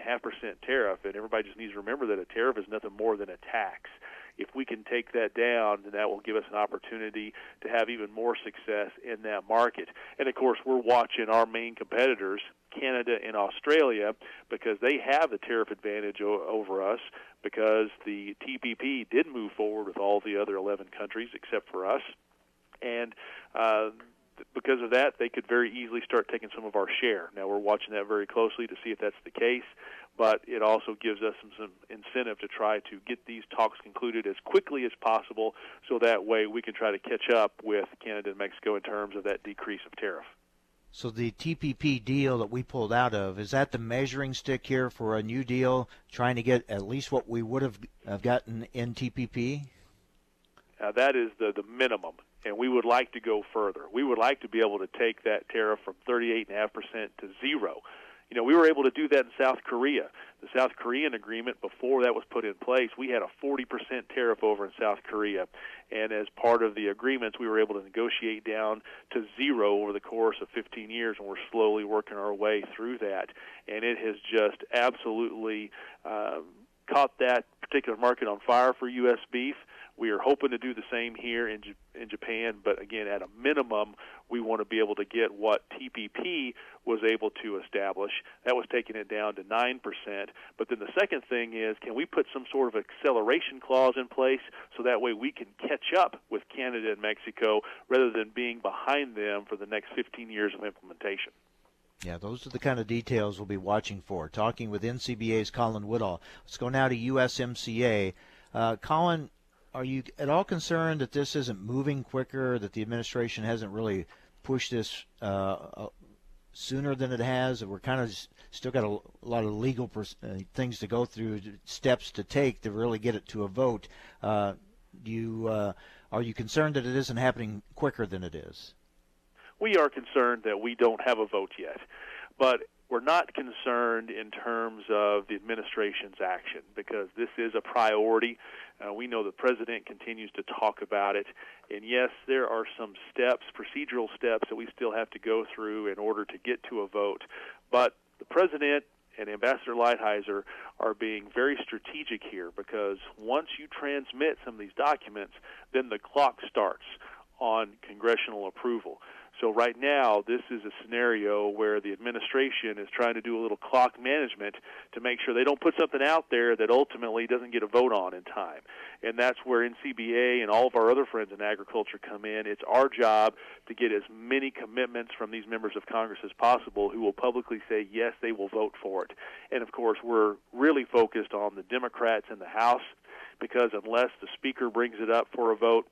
[0.65, 3.37] tariff, and everybody just needs to remember that a tariff is nothing more than a
[3.51, 3.91] tax.
[4.39, 7.91] If we can take that down, then that will give us an opportunity to have
[7.91, 9.89] even more success in that market.
[10.19, 12.41] And of course, we're watching our main competitors,
[12.79, 14.15] Canada and Australia,
[14.51, 17.01] because they have the tariff advantage o- over us
[17.43, 22.03] because the TPP did move forward with all the other 11 countries except for us.
[22.81, 23.15] And
[23.55, 23.91] uh,
[24.55, 27.31] because of that, they could very easily start taking some of our share.
[27.35, 29.65] Now, we're watching that very closely to see if that's the case,
[30.17, 34.27] but it also gives us some, some incentive to try to get these talks concluded
[34.27, 35.55] as quickly as possible
[35.89, 39.17] so that way we can try to catch up with Canada and Mexico in terms
[39.17, 40.27] of that decrease of tariff.
[40.95, 44.91] So the TPP deal that we pulled out of is that the measuring stick here
[44.91, 48.67] for a new deal, trying to get at least what we would have, have gotten
[48.75, 49.69] in TPP?
[50.79, 52.15] Uh, that is the the minimum,
[52.45, 53.83] and we would like to go further.
[53.93, 56.49] We would like to be able to take that tariff from 38.5%
[57.21, 57.83] to zero
[58.31, 60.09] You know, we were able to do that in South Korea.
[60.41, 63.67] The South Korean agreement, before that was put in place, we had a 40%
[64.13, 65.47] tariff over in South Korea.
[65.93, 68.83] And as part of the agreements, we were able to negotiate down
[69.13, 72.99] to zero over the course of 15 years, and we're slowly working our way through
[72.99, 73.29] that.
[73.69, 75.71] And it has just absolutely
[76.05, 76.41] uh,
[76.93, 79.19] caught that particular market on fire for U.S.
[79.31, 79.57] beef.
[80.03, 81.61] We are hoping to do the same here in
[81.95, 83.95] in Japan, but again, at a minimum,
[84.29, 88.11] we want to be able to get what TPP was able to establish.
[88.45, 90.31] That was taking it down to nine percent.
[90.59, 94.09] But then the second thing is, can we put some sort of acceleration clause in
[94.09, 94.41] place
[94.77, 99.15] so that way we can catch up with Canada and Mexico rather than being behind
[99.15, 101.31] them for the next 15 years of implementation?
[102.05, 104.29] Yeah, those are the kind of details we'll be watching for.
[104.29, 106.21] Talking with NCBA's Colin Woodall.
[106.45, 108.15] Let's go now to USMCA.
[108.53, 109.31] Uh, Colin,
[109.75, 114.07] are you at all concerned that this isn't moving quicker, that the administration hasn't really
[114.43, 115.87] pushed this uh, uh,
[116.53, 117.65] sooner than it has?
[117.65, 118.15] We're kind of
[118.51, 122.25] still got a, a lot of legal pers- uh, things to go through, steps to
[122.25, 123.89] take to really get it to a vote.
[124.23, 124.55] Uh,
[125.05, 125.73] you uh,
[126.11, 128.75] are you concerned that it isn't happening quicker than it is?
[129.59, 131.81] We are concerned that we don't have a vote yet,
[132.39, 132.61] but
[132.93, 138.37] we're not concerned in terms of the administration's action because this is a priority.
[138.79, 141.25] Uh, we know the president continues to talk about it.
[141.75, 145.91] And yes, there are some steps, procedural steps, that we still have to go through
[145.91, 147.23] in order to get to a vote.
[147.71, 148.85] But the president
[149.19, 150.43] and Ambassador Lighthizer
[150.79, 155.33] are being very strategic here because once you transmit some of these documents,
[155.73, 156.85] then the clock starts
[157.41, 159.01] on congressional approval.
[159.41, 163.43] So right now, this is a scenario where the administration is trying to do a
[163.43, 164.55] little clock management
[164.95, 167.93] to make sure they don't put something out there that ultimately doesn't get a vote
[167.93, 168.61] on in time.
[169.03, 172.47] And that's where NCBA and all of our other friends in agriculture come in.
[172.47, 173.35] It's our job
[173.67, 177.59] to get as many commitments from these members of Congress as possible who will publicly
[177.69, 179.13] say yes, they will vote for it.
[179.51, 182.83] And of course, we're really focused on the Democrats in the House
[183.41, 185.87] because unless the Speaker brings it up for a vote,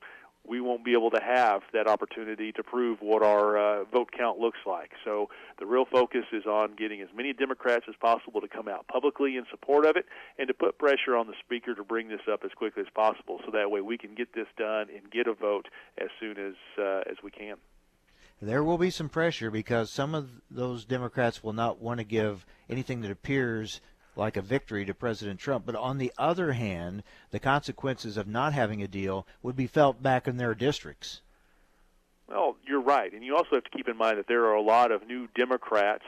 [0.47, 4.39] we won't be able to have that opportunity to prove what our uh, vote count
[4.39, 4.91] looks like.
[5.05, 5.29] So
[5.59, 9.37] the real focus is on getting as many Democrats as possible to come out publicly
[9.37, 10.05] in support of it
[10.39, 13.39] and to put pressure on the Speaker to bring this up as quickly as possible
[13.45, 15.67] so that way we can get this done and get a vote
[15.97, 17.57] as soon as, uh, as we can.
[18.41, 22.43] There will be some pressure because some of those Democrats will not want to give
[22.67, 23.81] anything that appears
[24.15, 25.65] like a victory to President Trump.
[25.65, 30.01] But on the other hand, the consequences of not having a deal would be felt
[30.01, 31.21] back in their districts.
[32.27, 33.11] Well, you're right.
[33.11, 35.27] And you also have to keep in mind that there are a lot of new
[35.35, 36.05] Democrats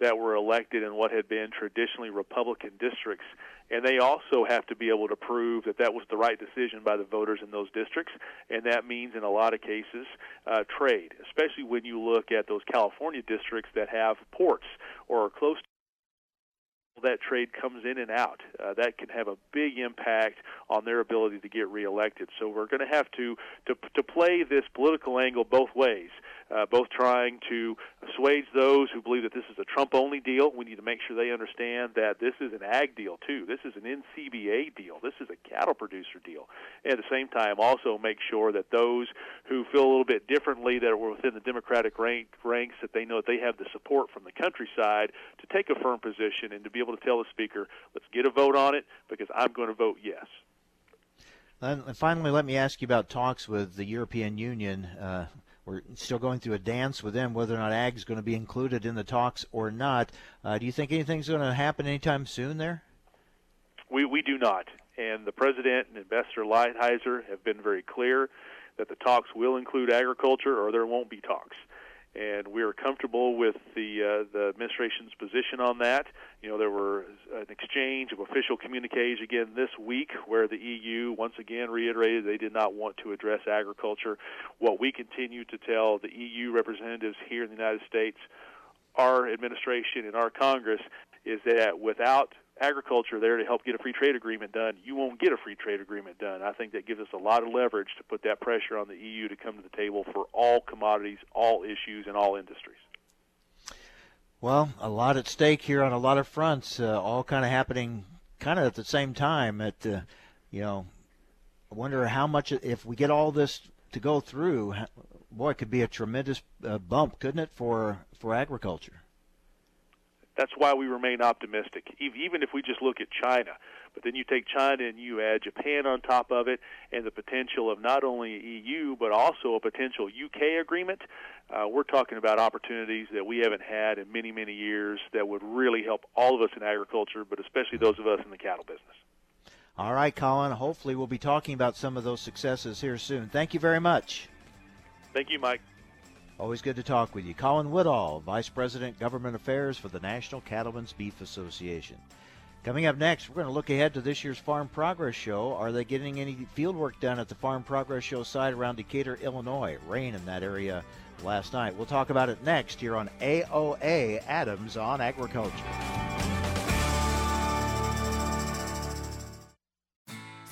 [0.00, 3.24] that were elected in what had been traditionally Republican districts.
[3.70, 6.80] And they also have to be able to prove that that was the right decision
[6.84, 8.12] by the voters in those districts.
[8.48, 10.06] And that means, in a lot of cases,
[10.46, 14.66] uh, trade, especially when you look at those California districts that have ports
[15.08, 15.56] or are close
[17.02, 18.42] that trade comes in and out.
[18.62, 20.38] Uh, that can have a big impact
[20.68, 22.28] on their ability to get reelected.
[22.38, 23.36] So we're going to have to
[23.66, 26.10] to to play this political angle both ways
[26.54, 30.50] uh, both trying to assuage those who believe that this is a Trump only deal.
[30.54, 33.46] We need to make sure they understand that this is an ag deal, too.
[33.46, 34.98] This is an NCBA deal.
[35.02, 36.48] This is a cattle producer deal.
[36.84, 39.08] And at the same time, also make sure that those
[39.48, 43.04] who feel a little bit differently that are within the Democratic rank, ranks, that they
[43.04, 46.64] know that they have the support from the countryside to take a firm position and
[46.64, 49.52] to be able to tell the Speaker, let's get a vote on it because I'm
[49.52, 50.26] going to vote yes.
[51.60, 54.84] And finally, let me ask you about talks with the European Union.
[54.84, 55.26] Uh,
[55.66, 58.22] we're still going through a dance with them whether or not ag is going to
[58.22, 60.10] be included in the talks or not.
[60.42, 62.82] Uh, do you think anything's going to happen anytime soon there?
[63.90, 68.30] We we do not, and the president and Ambassador Lighthizer have been very clear
[68.78, 71.56] that the talks will include agriculture, or there won't be talks
[72.18, 76.06] and we are comfortable with the uh, the administration's position on that.
[76.42, 81.14] You know, there were an exchange of official communiques again this week where the EU
[81.16, 84.18] once again reiterated they did not want to address agriculture.
[84.58, 88.18] What we continue to tell the EU representatives here in the United States,
[88.94, 90.80] our administration and our Congress
[91.24, 95.20] is that without agriculture there to help get a free trade agreement done, you won't
[95.20, 96.42] get a free trade agreement done.
[96.42, 98.96] I think that gives us a lot of leverage to put that pressure on the
[98.96, 102.76] EU to come to the table for all commodities, all issues, and all industries.
[104.40, 107.50] Well, a lot at stake here on a lot of fronts, uh, all kind of
[107.50, 108.04] happening
[108.38, 109.60] kind of at the same time.
[109.60, 110.00] At uh,
[110.50, 110.86] you know,
[111.72, 113.60] I wonder how much if we get all this
[113.92, 114.74] to go through.
[115.30, 119.02] Boy, it could be a tremendous uh, bump, couldn't it, for for agriculture?
[120.36, 123.52] That's why we remain optimistic, even if we just look at China.
[123.94, 126.60] But then you take China and you add Japan on top of it,
[126.92, 131.02] and the potential of not only EU but also a potential UK agreement.
[131.50, 135.42] uh, we're talking about opportunities that we haven't had in many, many years that would
[135.42, 138.64] really help all of us in agriculture, but especially those of us in the cattle
[138.64, 138.96] business.
[139.78, 140.52] All right, Colin.
[140.52, 143.28] Hopefully, we'll be talking about some of those successes here soon.
[143.28, 144.28] Thank you very much.
[145.12, 145.60] Thank you, Mike.
[146.38, 147.32] Always good to talk with you.
[147.32, 151.96] Colin Woodall, Vice President, Government Affairs for the National Cattlemen's Beef Association.
[152.62, 155.54] Coming up next, we're going to look ahead to this year's Farm Progress Show.
[155.54, 159.18] Are they getting any field work done at the Farm Progress Show site around Decatur,
[159.22, 159.78] Illinois?
[159.88, 160.84] Rain in that area
[161.24, 161.74] last night.
[161.74, 166.35] We'll talk about it next here on AOA Adams on Agriculture.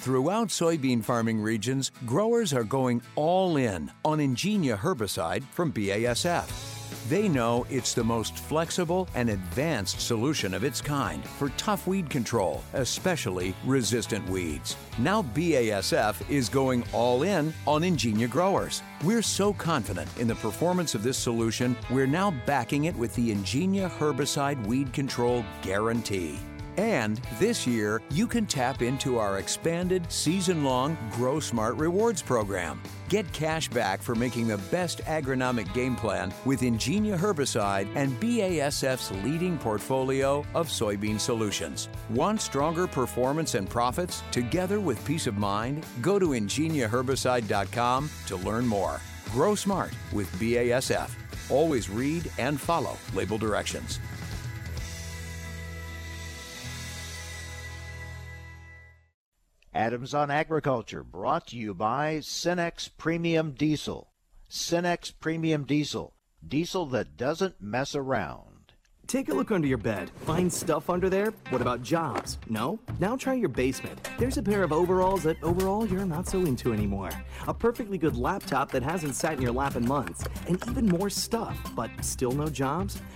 [0.05, 7.09] Throughout soybean farming regions, growers are going all in on Engenia herbicide from BASF.
[7.09, 12.11] They know it's the most flexible and advanced solution of its kind for tough weed
[12.11, 14.77] control, especially resistant weeds.
[14.99, 18.83] Now BASF is going all in on Engenia growers.
[19.05, 23.35] We're so confident in the performance of this solution, we're now backing it with the
[23.35, 26.39] Engenia herbicide weed control guarantee.
[26.77, 32.83] And this year, you can tap into our expanded season long Grow Smart Rewards program.
[33.09, 39.13] Get cash back for making the best agronomic game plan with Engenia herbicide and BASF's
[39.25, 41.89] leading portfolio of soybean solutions.
[42.11, 45.87] Want stronger performance and profits together with peace of mind?
[46.01, 49.01] Go to engeniaherbicide.com to learn more.
[49.31, 51.11] Grow smart with BASF.
[51.51, 54.01] Always read and follow label directions.
[59.75, 64.13] Adams on Agriculture, brought to you by Cenex Premium Diesel.
[64.49, 66.15] Cenex Premium Diesel,
[66.47, 68.55] diesel that doesn't mess around.
[69.09, 70.11] Take a look under your bed.
[70.25, 71.33] Find stuff under there?
[71.51, 72.39] What about jobs?
[72.49, 72.79] No?
[73.01, 74.09] Now try your basement.
[74.19, 77.11] There's a pair of overalls that overall you're not so into anymore.
[77.47, 80.25] A perfectly good laptop that hasn't sat in your lap in months.
[80.47, 83.03] And even more stuff, but still no jobs?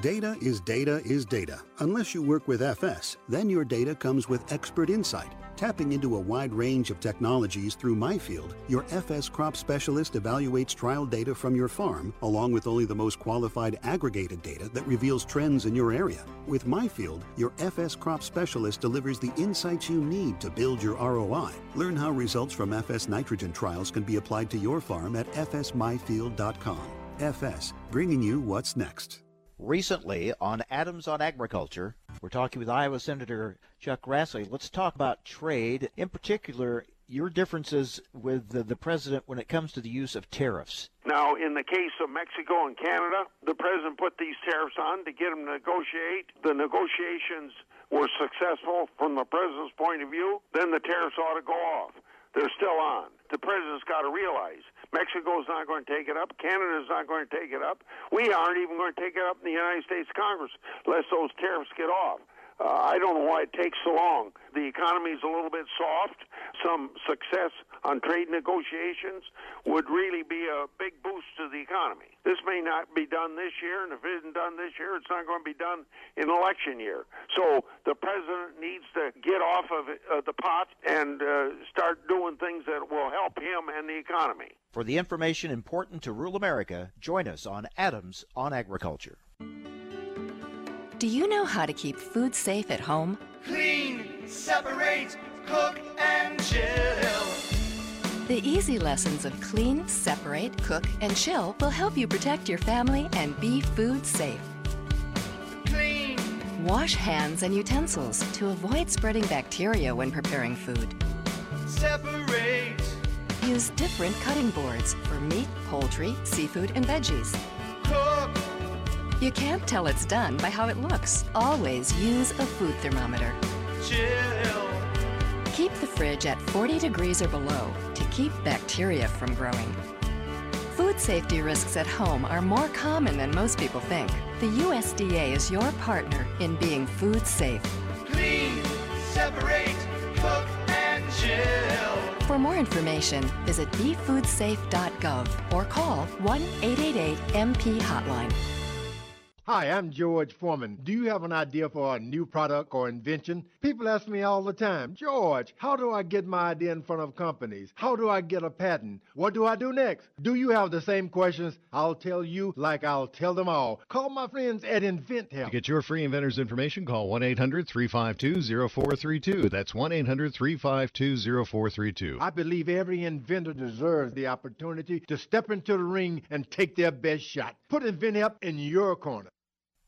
[0.00, 1.60] Data is data is data.
[1.78, 5.32] Unless you work with FS, then your data comes with expert insight.
[5.56, 11.06] Tapping into a wide range of technologies through MyField, your FS crop specialist evaluates trial
[11.06, 15.64] data from your farm along with only the most qualified aggregated data that reveals trends
[15.64, 16.24] in your area.
[16.46, 21.52] With MyField, your FS crop specialist delivers the insights you need to build your ROI.
[21.74, 26.92] Learn how results from FS nitrogen trials can be applied to your farm at fsmyfield.com.
[27.18, 29.25] FS, bringing you what's next.
[29.58, 34.46] Recently on Adams on Agriculture, we're talking with Iowa Senator Chuck Grassley.
[34.50, 39.72] Let's talk about trade, in particular, your differences with the, the president when it comes
[39.72, 40.90] to the use of tariffs.
[41.06, 45.12] Now, in the case of Mexico and Canada, the president put these tariffs on to
[45.12, 46.36] get them to negotiate.
[46.44, 47.52] The negotiations
[47.90, 50.42] were successful from the president's point of view.
[50.52, 51.92] Then the tariffs ought to go off.
[52.36, 53.08] They're still on.
[53.32, 54.60] The president's got to realize
[54.92, 56.36] Mexico's not going to take it up.
[56.36, 57.80] Canada's not going to take it up.
[58.12, 60.52] We aren't even going to take it up in the United States Congress
[60.84, 62.20] unless those tariffs get off.
[62.58, 64.32] Uh, I don't know why it takes so long.
[64.54, 66.24] The economy is a little bit soft.
[66.64, 67.52] Some success
[67.84, 69.28] on trade negotiations
[69.66, 72.16] would really be a big boost to the economy.
[72.24, 75.06] This may not be done this year, and if it isn't done this year, it's
[75.10, 75.84] not going to be done
[76.16, 77.04] in election year.
[77.36, 82.36] So the president needs to get off of uh, the pot and uh, start doing
[82.36, 84.56] things that will help him and the economy.
[84.72, 89.18] For the information important to rural America, join us on Adams on Agriculture.
[90.98, 93.18] Do you know how to keep food safe at home?
[93.44, 97.26] Clean, separate, cook, and chill.
[98.28, 103.10] The easy lessons of clean, separate, cook, and chill will help you protect your family
[103.12, 104.40] and be food safe.
[105.66, 106.18] Clean.
[106.64, 110.94] Wash hands and utensils to avoid spreading bacteria when preparing food.
[111.66, 112.80] Separate.
[113.42, 117.38] Use different cutting boards for meat, poultry, seafood, and veggies.
[119.18, 121.24] You can't tell it's done by how it looks.
[121.34, 123.32] Always use a food thermometer.
[123.82, 124.70] Chill.
[125.54, 129.74] Keep the fridge at 40 degrees or below to keep bacteria from growing.
[130.76, 134.10] Food safety risks at home are more common than most people think.
[134.40, 137.62] The USDA is your partner in being food safe.
[138.10, 138.62] Clean,
[139.08, 139.74] separate,
[140.16, 141.96] cook, and chill.
[142.26, 148.30] For more information, visit befoodsafe.gov or call 1 888 MP Hotline.
[149.48, 150.76] Hi, I'm George Foreman.
[150.82, 153.44] Do you have an idea for a new product or invention?
[153.60, 157.00] People ask me all the time, George, how do I get my idea in front
[157.00, 157.70] of companies?
[157.76, 159.02] How do I get a patent?
[159.14, 160.08] What do I do next?
[160.20, 161.60] Do you have the same questions?
[161.72, 163.80] I'll tell you like I'll tell them all.
[163.88, 165.44] Call my friends at InventHelp.
[165.44, 169.48] To get your free inventor's information, call 1 800 352 0432.
[169.48, 172.18] That's 1 800 352 0432.
[172.20, 176.90] I believe every inventor deserves the opportunity to step into the ring and take their
[176.90, 177.54] best shot.
[177.68, 179.30] Put InventHelp in your corner.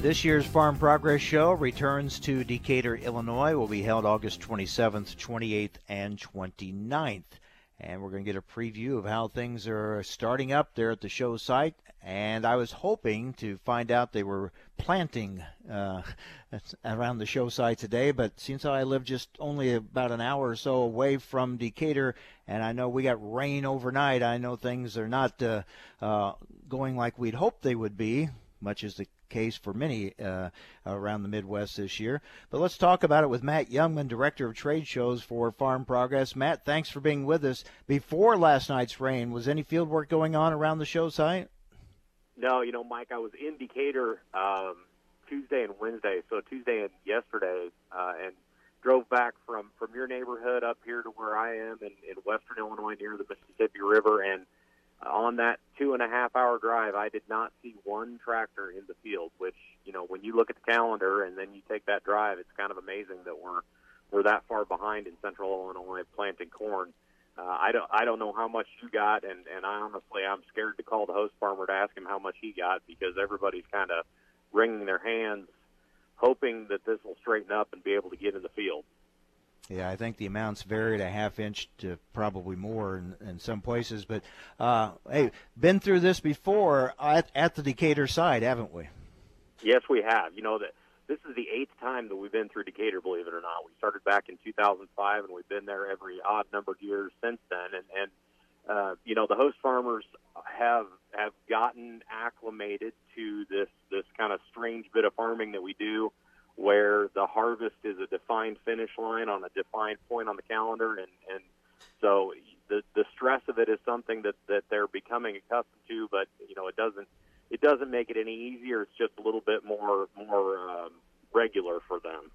[0.00, 3.54] This year's Farm Progress Show returns to Decatur, Illinois.
[3.54, 7.22] Will be held August 27th, 28th, and 29th.
[7.78, 11.02] And we're going to get a preview of how things are starting up there at
[11.02, 11.74] the show site.
[12.02, 16.00] And I was hoping to find out they were planting uh,
[16.86, 20.56] around the show site today, but since I live just only about an hour or
[20.56, 22.14] so away from Decatur,
[22.48, 25.64] and I know we got rain overnight, I know things are not uh,
[26.00, 26.32] uh,
[26.70, 28.30] going like we'd hoped they would be,
[28.62, 30.50] much as the case for many uh,
[30.84, 32.20] around the Midwest this year.
[32.50, 36.36] But let's talk about it with Matt Jungmann, Director of Trade Shows for Farm Progress.
[36.36, 37.64] Matt, thanks for being with us.
[37.86, 41.48] Before last night's rain, was any field work going on around the show site?
[42.36, 44.76] No, you know, Mike, I was in Decatur um,
[45.28, 48.32] Tuesday and Wednesday, so Tuesday and yesterday, uh, and
[48.82, 52.56] drove back from from your neighborhood up here to where I am in, in western
[52.58, 54.46] Illinois near the Mississippi River, and
[55.06, 58.82] on that two and a half hour drive, I did not see one tractor in
[58.86, 59.30] the field.
[59.38, 62.38] Which you know, when you look at the calendar and then you take that drive,
[62.38, 63.60] it's kind of amazing that we're
[64.10, 66.92] we're that far behind in central Illinois planting corn.
[67.38, 70.42] Uh, I don't I don't know how much you got, and and I honestly I'm
[70.52, 73.64] scared to call the host farmer to ask him how much he got because everybody's
[73.72, 74.04] kind of
[74.52, 75.48] wringing their hands,
[76.16, 78.84] hoping that this will straighten up and be able to get in the field.
[79.68, 83.60] Yeah, I think the amounts varied a half inch to probably more in, in some
[83.60, 84.04] places.
[84.04, 84.22] But
[84.58, 88.88] uh, hey, been through this before at, at the Decatur side, haven't we?
[89.62, 90.34] Yes, we have.
[90.34, 90.72] You know that
[91.06, 93.00] this is the eighth time that we've been through Decatur.
[93.00, 96.46] Believe it or not, we started back in 2005, and we've been there every odd
[96.52, 97.74] number of years since then.
[97.74, 98.10] And, and
[98.68, 100.04] uh, you know, the host farmers
[100.58, 100.86] have
[101.16, 106.12] have gotten acclimated to this this kind of strange bit of farming that we do
[106.56, 110.96] where the harvest is a defined finish line on a defined point on the calendar
[110.96, 111.42] and and
[112.00, 112.32] so
[112.68, 116.54] the the stress of it is something that that they're becoming accustomed to but you
[116.54, 117.08] know it doesn't
[117.50, 118.82] it doesn't make it any easier.
[118.82, 120.90] It's just a little bit more more um,
[121.34, 122.30] regular for them.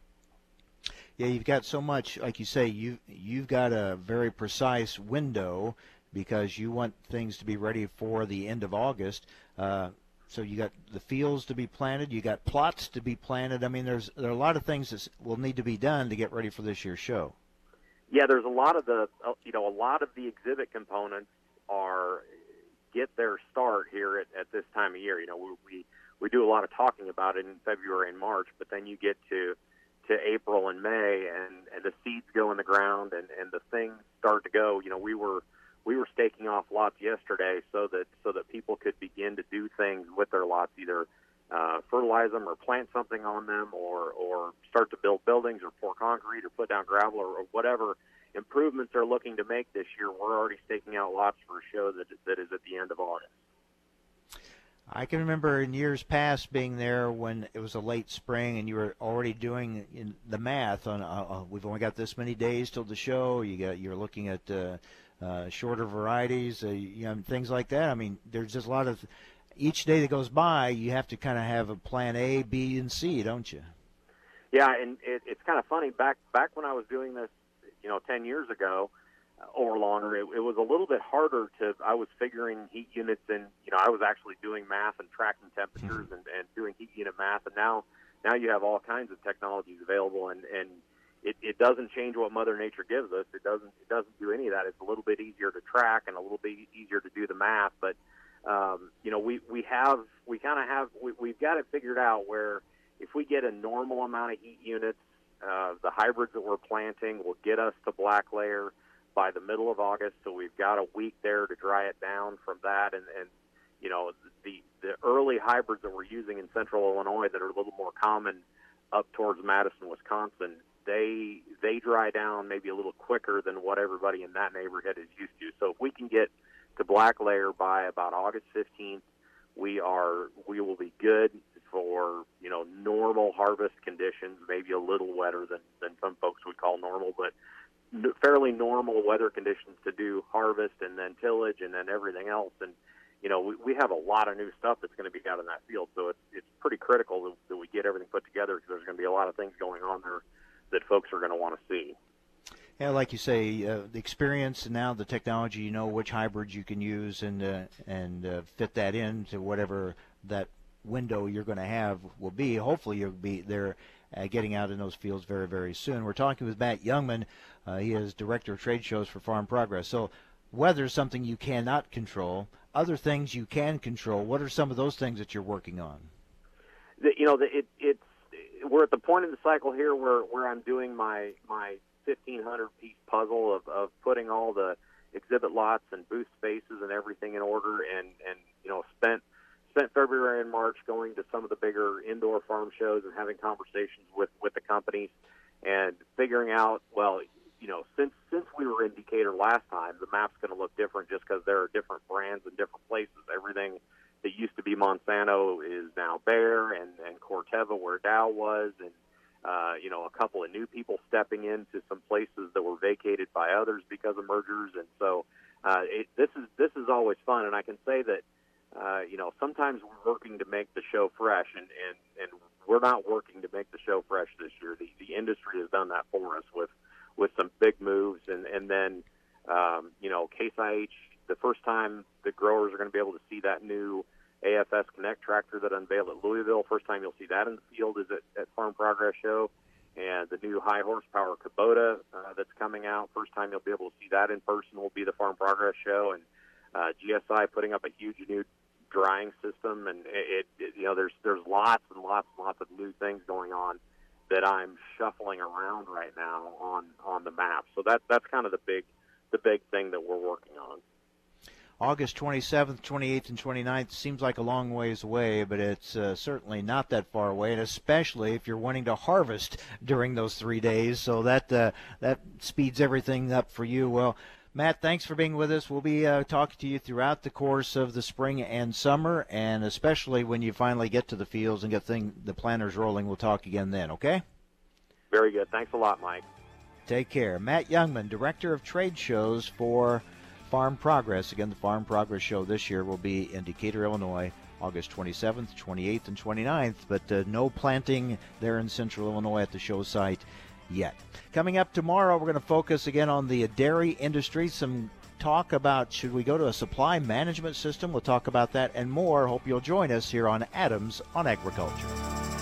[1.17, 5.75] Yeah you've got so much like you say you you've got a very precise window
[6.13, 9.25] because you want things to be ready for the end of August.
[9.57, 9.89] Uh,
[10.27, 13.63] so you got the fields to be planted, you got plots to be planted.
[13.63, 16.09] I mean, there's there are a lot of things that will need to be done
[16.09, 17.33] to get ready for this year's show.
[18.11, 21.29] Yeah, there's a lot of the uh, you know a lot of the exhibit components
[21.69, 22.21] are
[22.93, 25.19] get their start here at, at this time of year.
[25.19, 25.85] You know, we, we
[26.19, 28.97] we do a lot of talking about it in February and March, but then you
[28.97, 29.55] get to
[30.07, 33.59] to April and May, and and the seeds go in the ground, and and the
[33.71, 34.81] things start to go.
[34.83, 35.43] You know, we were
[35.85, 39.69] we were staking off lots yesterday so that so that people could begin to do
[39.77, 41.07] things with their lots, either
[41.51, 45.71] uh, fertilize them or plant something on them or or start to build buildings or
[45.79, 47.95] pour concrete or put down gravel or, or whatever
[48.35, 51.91] improvements they're looking to make this year, we're already staking out lots for a show
[51.91, 53.31] that that is at the end of August.
[54.91, 58.69] I can remember in years past being there when it was a late spring and
[58.69, 61.01] you were already doing in the math on.
[61.01, 63.41] Uh, uh, we've only got this many days till the show.
[63.41, 64.77] You got you're looking at uh,
[65.21, 67.89] uh, shorter varieties, uh, you know, things like that.
[67.89, 69.03] I mean, there's just a lot of.
[69.57, 72.77] Each day that goes by, you have to kind of have a plan A, B,
[72.77, 73.61] and C, don't you?
[74.51, 75.91] Yeah, and it, it's kind of funny.
[75.91, 77.29] Back back when I was doing this,
[77.81, 78.89] you know, ten years ago
[79.41, 81.73] uh, or longer, it, it was a little bit harder to.
[81.85, 85.49] I was figuring heat units, and you know, I was actually doing math and tracking
[85.55, 87.45] temperatures and, and doing heat unit math.
[87.45, 87.85] And now,
[88.23, 90.69] now you have all kinds of technologies available, and and
[91.25, 93.25] it, it doesn't change what Mother Nature gives us.
[93.33, 94.67] It doesn't it doesn't do any of that.
[94.67, 97.33] It's a little bit easier to track and a little bit easier to do the
[97.33, 97.71] math.
[97.81, 97.95] But
[98.47, 101.97] um, you know, we we have we kind of have we, we've got it figured
[101.97, 102.61] out where
[102.99, 104.99] if we get a normal amount of heat units,
[105.43, 108.71] uh, the hybrids that we're planting will get us to black layer
[109.15, 110.13] by the middle of August.
[110.23, 113.29] So we've got a week there to dry it down from that, and and
[113.81, 114.11] you know
[114.43, 117.91] the the early hybrids that we're using in Central Illinois that are a little more
[117.99, 118.41] common
[118.93, 124.23] up towards Madison, Wisconsin they they dry down maybe a little quicker than what everybody
[124.23, 125.51] in that neighborhood is used to.
[125.59, 126.29] So if we can get
[126.77, 129.01] to black layer by about August 15th,
[129.55, 131.31] we are we will be good
[131.71, 136.57] for you know normal harvest conditions, maybe a little wetter than than some folks would
[136.57, 137.33] call normal, but
[138.21, 142.53] fairly normal weather conditions to do harvest and then tillage and then everything else.
[142.61, 142.71] And
[143.23, 145.39] you know we, we have a lot of new stuff that's going to be out
[145.39, 148.55] in that field, so it's it's pretty critical that, that we get everything put together
[148.55, 150.21] because there's going to be a lot of things going on there
[150.71, 151.95] that folks are going to want to see.
[152.79, 156.53] Yeah, like you say, uh, the experience and now the technology, you know which hybrids
[156.53, 159.95] you can use and uh, and uh, fit that into whatever
[160.25, 160.49] that
[160.83, 162.55] window you're going to have will be.
[162.55, 163.77] Hopefully, you'll be there
[164.15, 166.03] uh, getting out in those fields very, very soon.
[166.03, 167.25] We're talking with Matt Jungmann.
[167.65, 169.87] Uh, he is director of trade shows for Farm Progress.
[169.87, 170.09] So,
[170.51, 172.47] weather is something you cannot control.
[172.73, 174.23] Other things you can control.
[174.25, 175.97] What are some of those things that you're working on?
[177.01, 178.03] The, you know, the, it, it's
[178.69, 182.69] we're at the point in the cycle here where where I'm doing my my 1500
[182.81, 184.75] piece puzzle of of putting all the
[185.13, 189.21] exhibit lots and booth spaces and everything in order and and you know spent
[189.71, 193.37] spent February and March going to some of the bigger indoor farm shows and having
[193.37, 195.09] conversations with with the companies
[195.63, 197.21] and figuring out well
[197.59, 200.75] you know since since we were in Decatur last time the map's going to look
[200.75, 203.79] different just because there are different brands in different places everything
[204.23, 208.91] that used to be Monsanto is now Bayer, and and Corteva where Dow was, and
[209.43, 213.27] uh, you know a couple of new people stepping into some places that were vacated
[213.33, 215.25] by others because of mergers, and so
[215.63, 218.21] uh, it, this is this is always fun, and I can say that
[218.79, 222.79] uh, you know sometimes we're working to make the show fresh, and and and we're
[222.79, 224.75] not working to make the show fresh this year.
[224.79, 226.69] The the industry has done that for us with
[227.17, 229.03] with some big moves, and and then
[229.49, 230.89] um, you know Case IH
[231.27, 234.05] the first time the growers are going to be able to see that new
[234.43, 236.63] AFS Connect tractor that unveiled at Louisville.
[236.67, 239.49] First time you'll see that in the field is at, at Farm Progress Show.
[239.97, 243.09] And the new high horsepower Kubota uh, that's coming out.
[243.15, 245.73] First time you'll be able to see that in person will be the Farm Progress
[245.85, 246.13] Show.
[246.13, 246.23] And
[246.75, 248.43] uh, GSI putting up a huge new
[248.91, 249.87] drying system.
[249.87, 253.21] And it, it, you know, there's there's lots and lots and lots of new things
[253.25, 253.79] going on
[254.29, 257.65] that I'm shuffling around right now on on the map.
[257.73, 258.83] So that that's kind of the big
[259.31, 260.79] the big thing that we're working on.
[261.79, 266.61] August 27th, 28th, and 29th seems like a long ways away, but it's uh, certainly
[266.61, 270.99] not that far away, and especially if you're wanting to harvest during those three days.
[270.99, 273.89] So that uh, that speeds everything up for you.
[273.89, 274.15] Well,
[274.53, 275.69] Matt, thanks for being with us.
[275.69, 279.65] We'll be uh, talking to you throughout the course of the spring and summer, and
[279.65, 283.05] especially when you finally get to the fields and get thing, the planters rolling.
[283.05, 283.91] We'll talk again then.
[283.91, 284.23] Okay?
[285.11, 285.51] Very good.
[285.51, 286.23] Thanks a lot, Mike.
[286.87, 287.37] Take care.
[287.37, 290.03] Matt Jungmann, Director of Trade Shows for
[290.55, 291.33] Farm Progress.
[291.33, 294.31] Again, the Farm Progress Show this year will be in Decatur, Illinois,
[294.61, 299.59] August 27th, 28th, and 29th, but uh, no planting there in central Illinois at the
[299.59, 300.21] show site
[300.69, 300.95] yet.
[301.33, 304.47] Coming up tomorrow, we're going to focus again on the dairy industry.
[304.47, 304.89] Some
[305.19, 307.91] talk about should we go to a supply management system?
[307.91, 309.27] We'll talk about that and more.
[309.27, 312.34] Hope you'll join us here on Adams on Agriculture.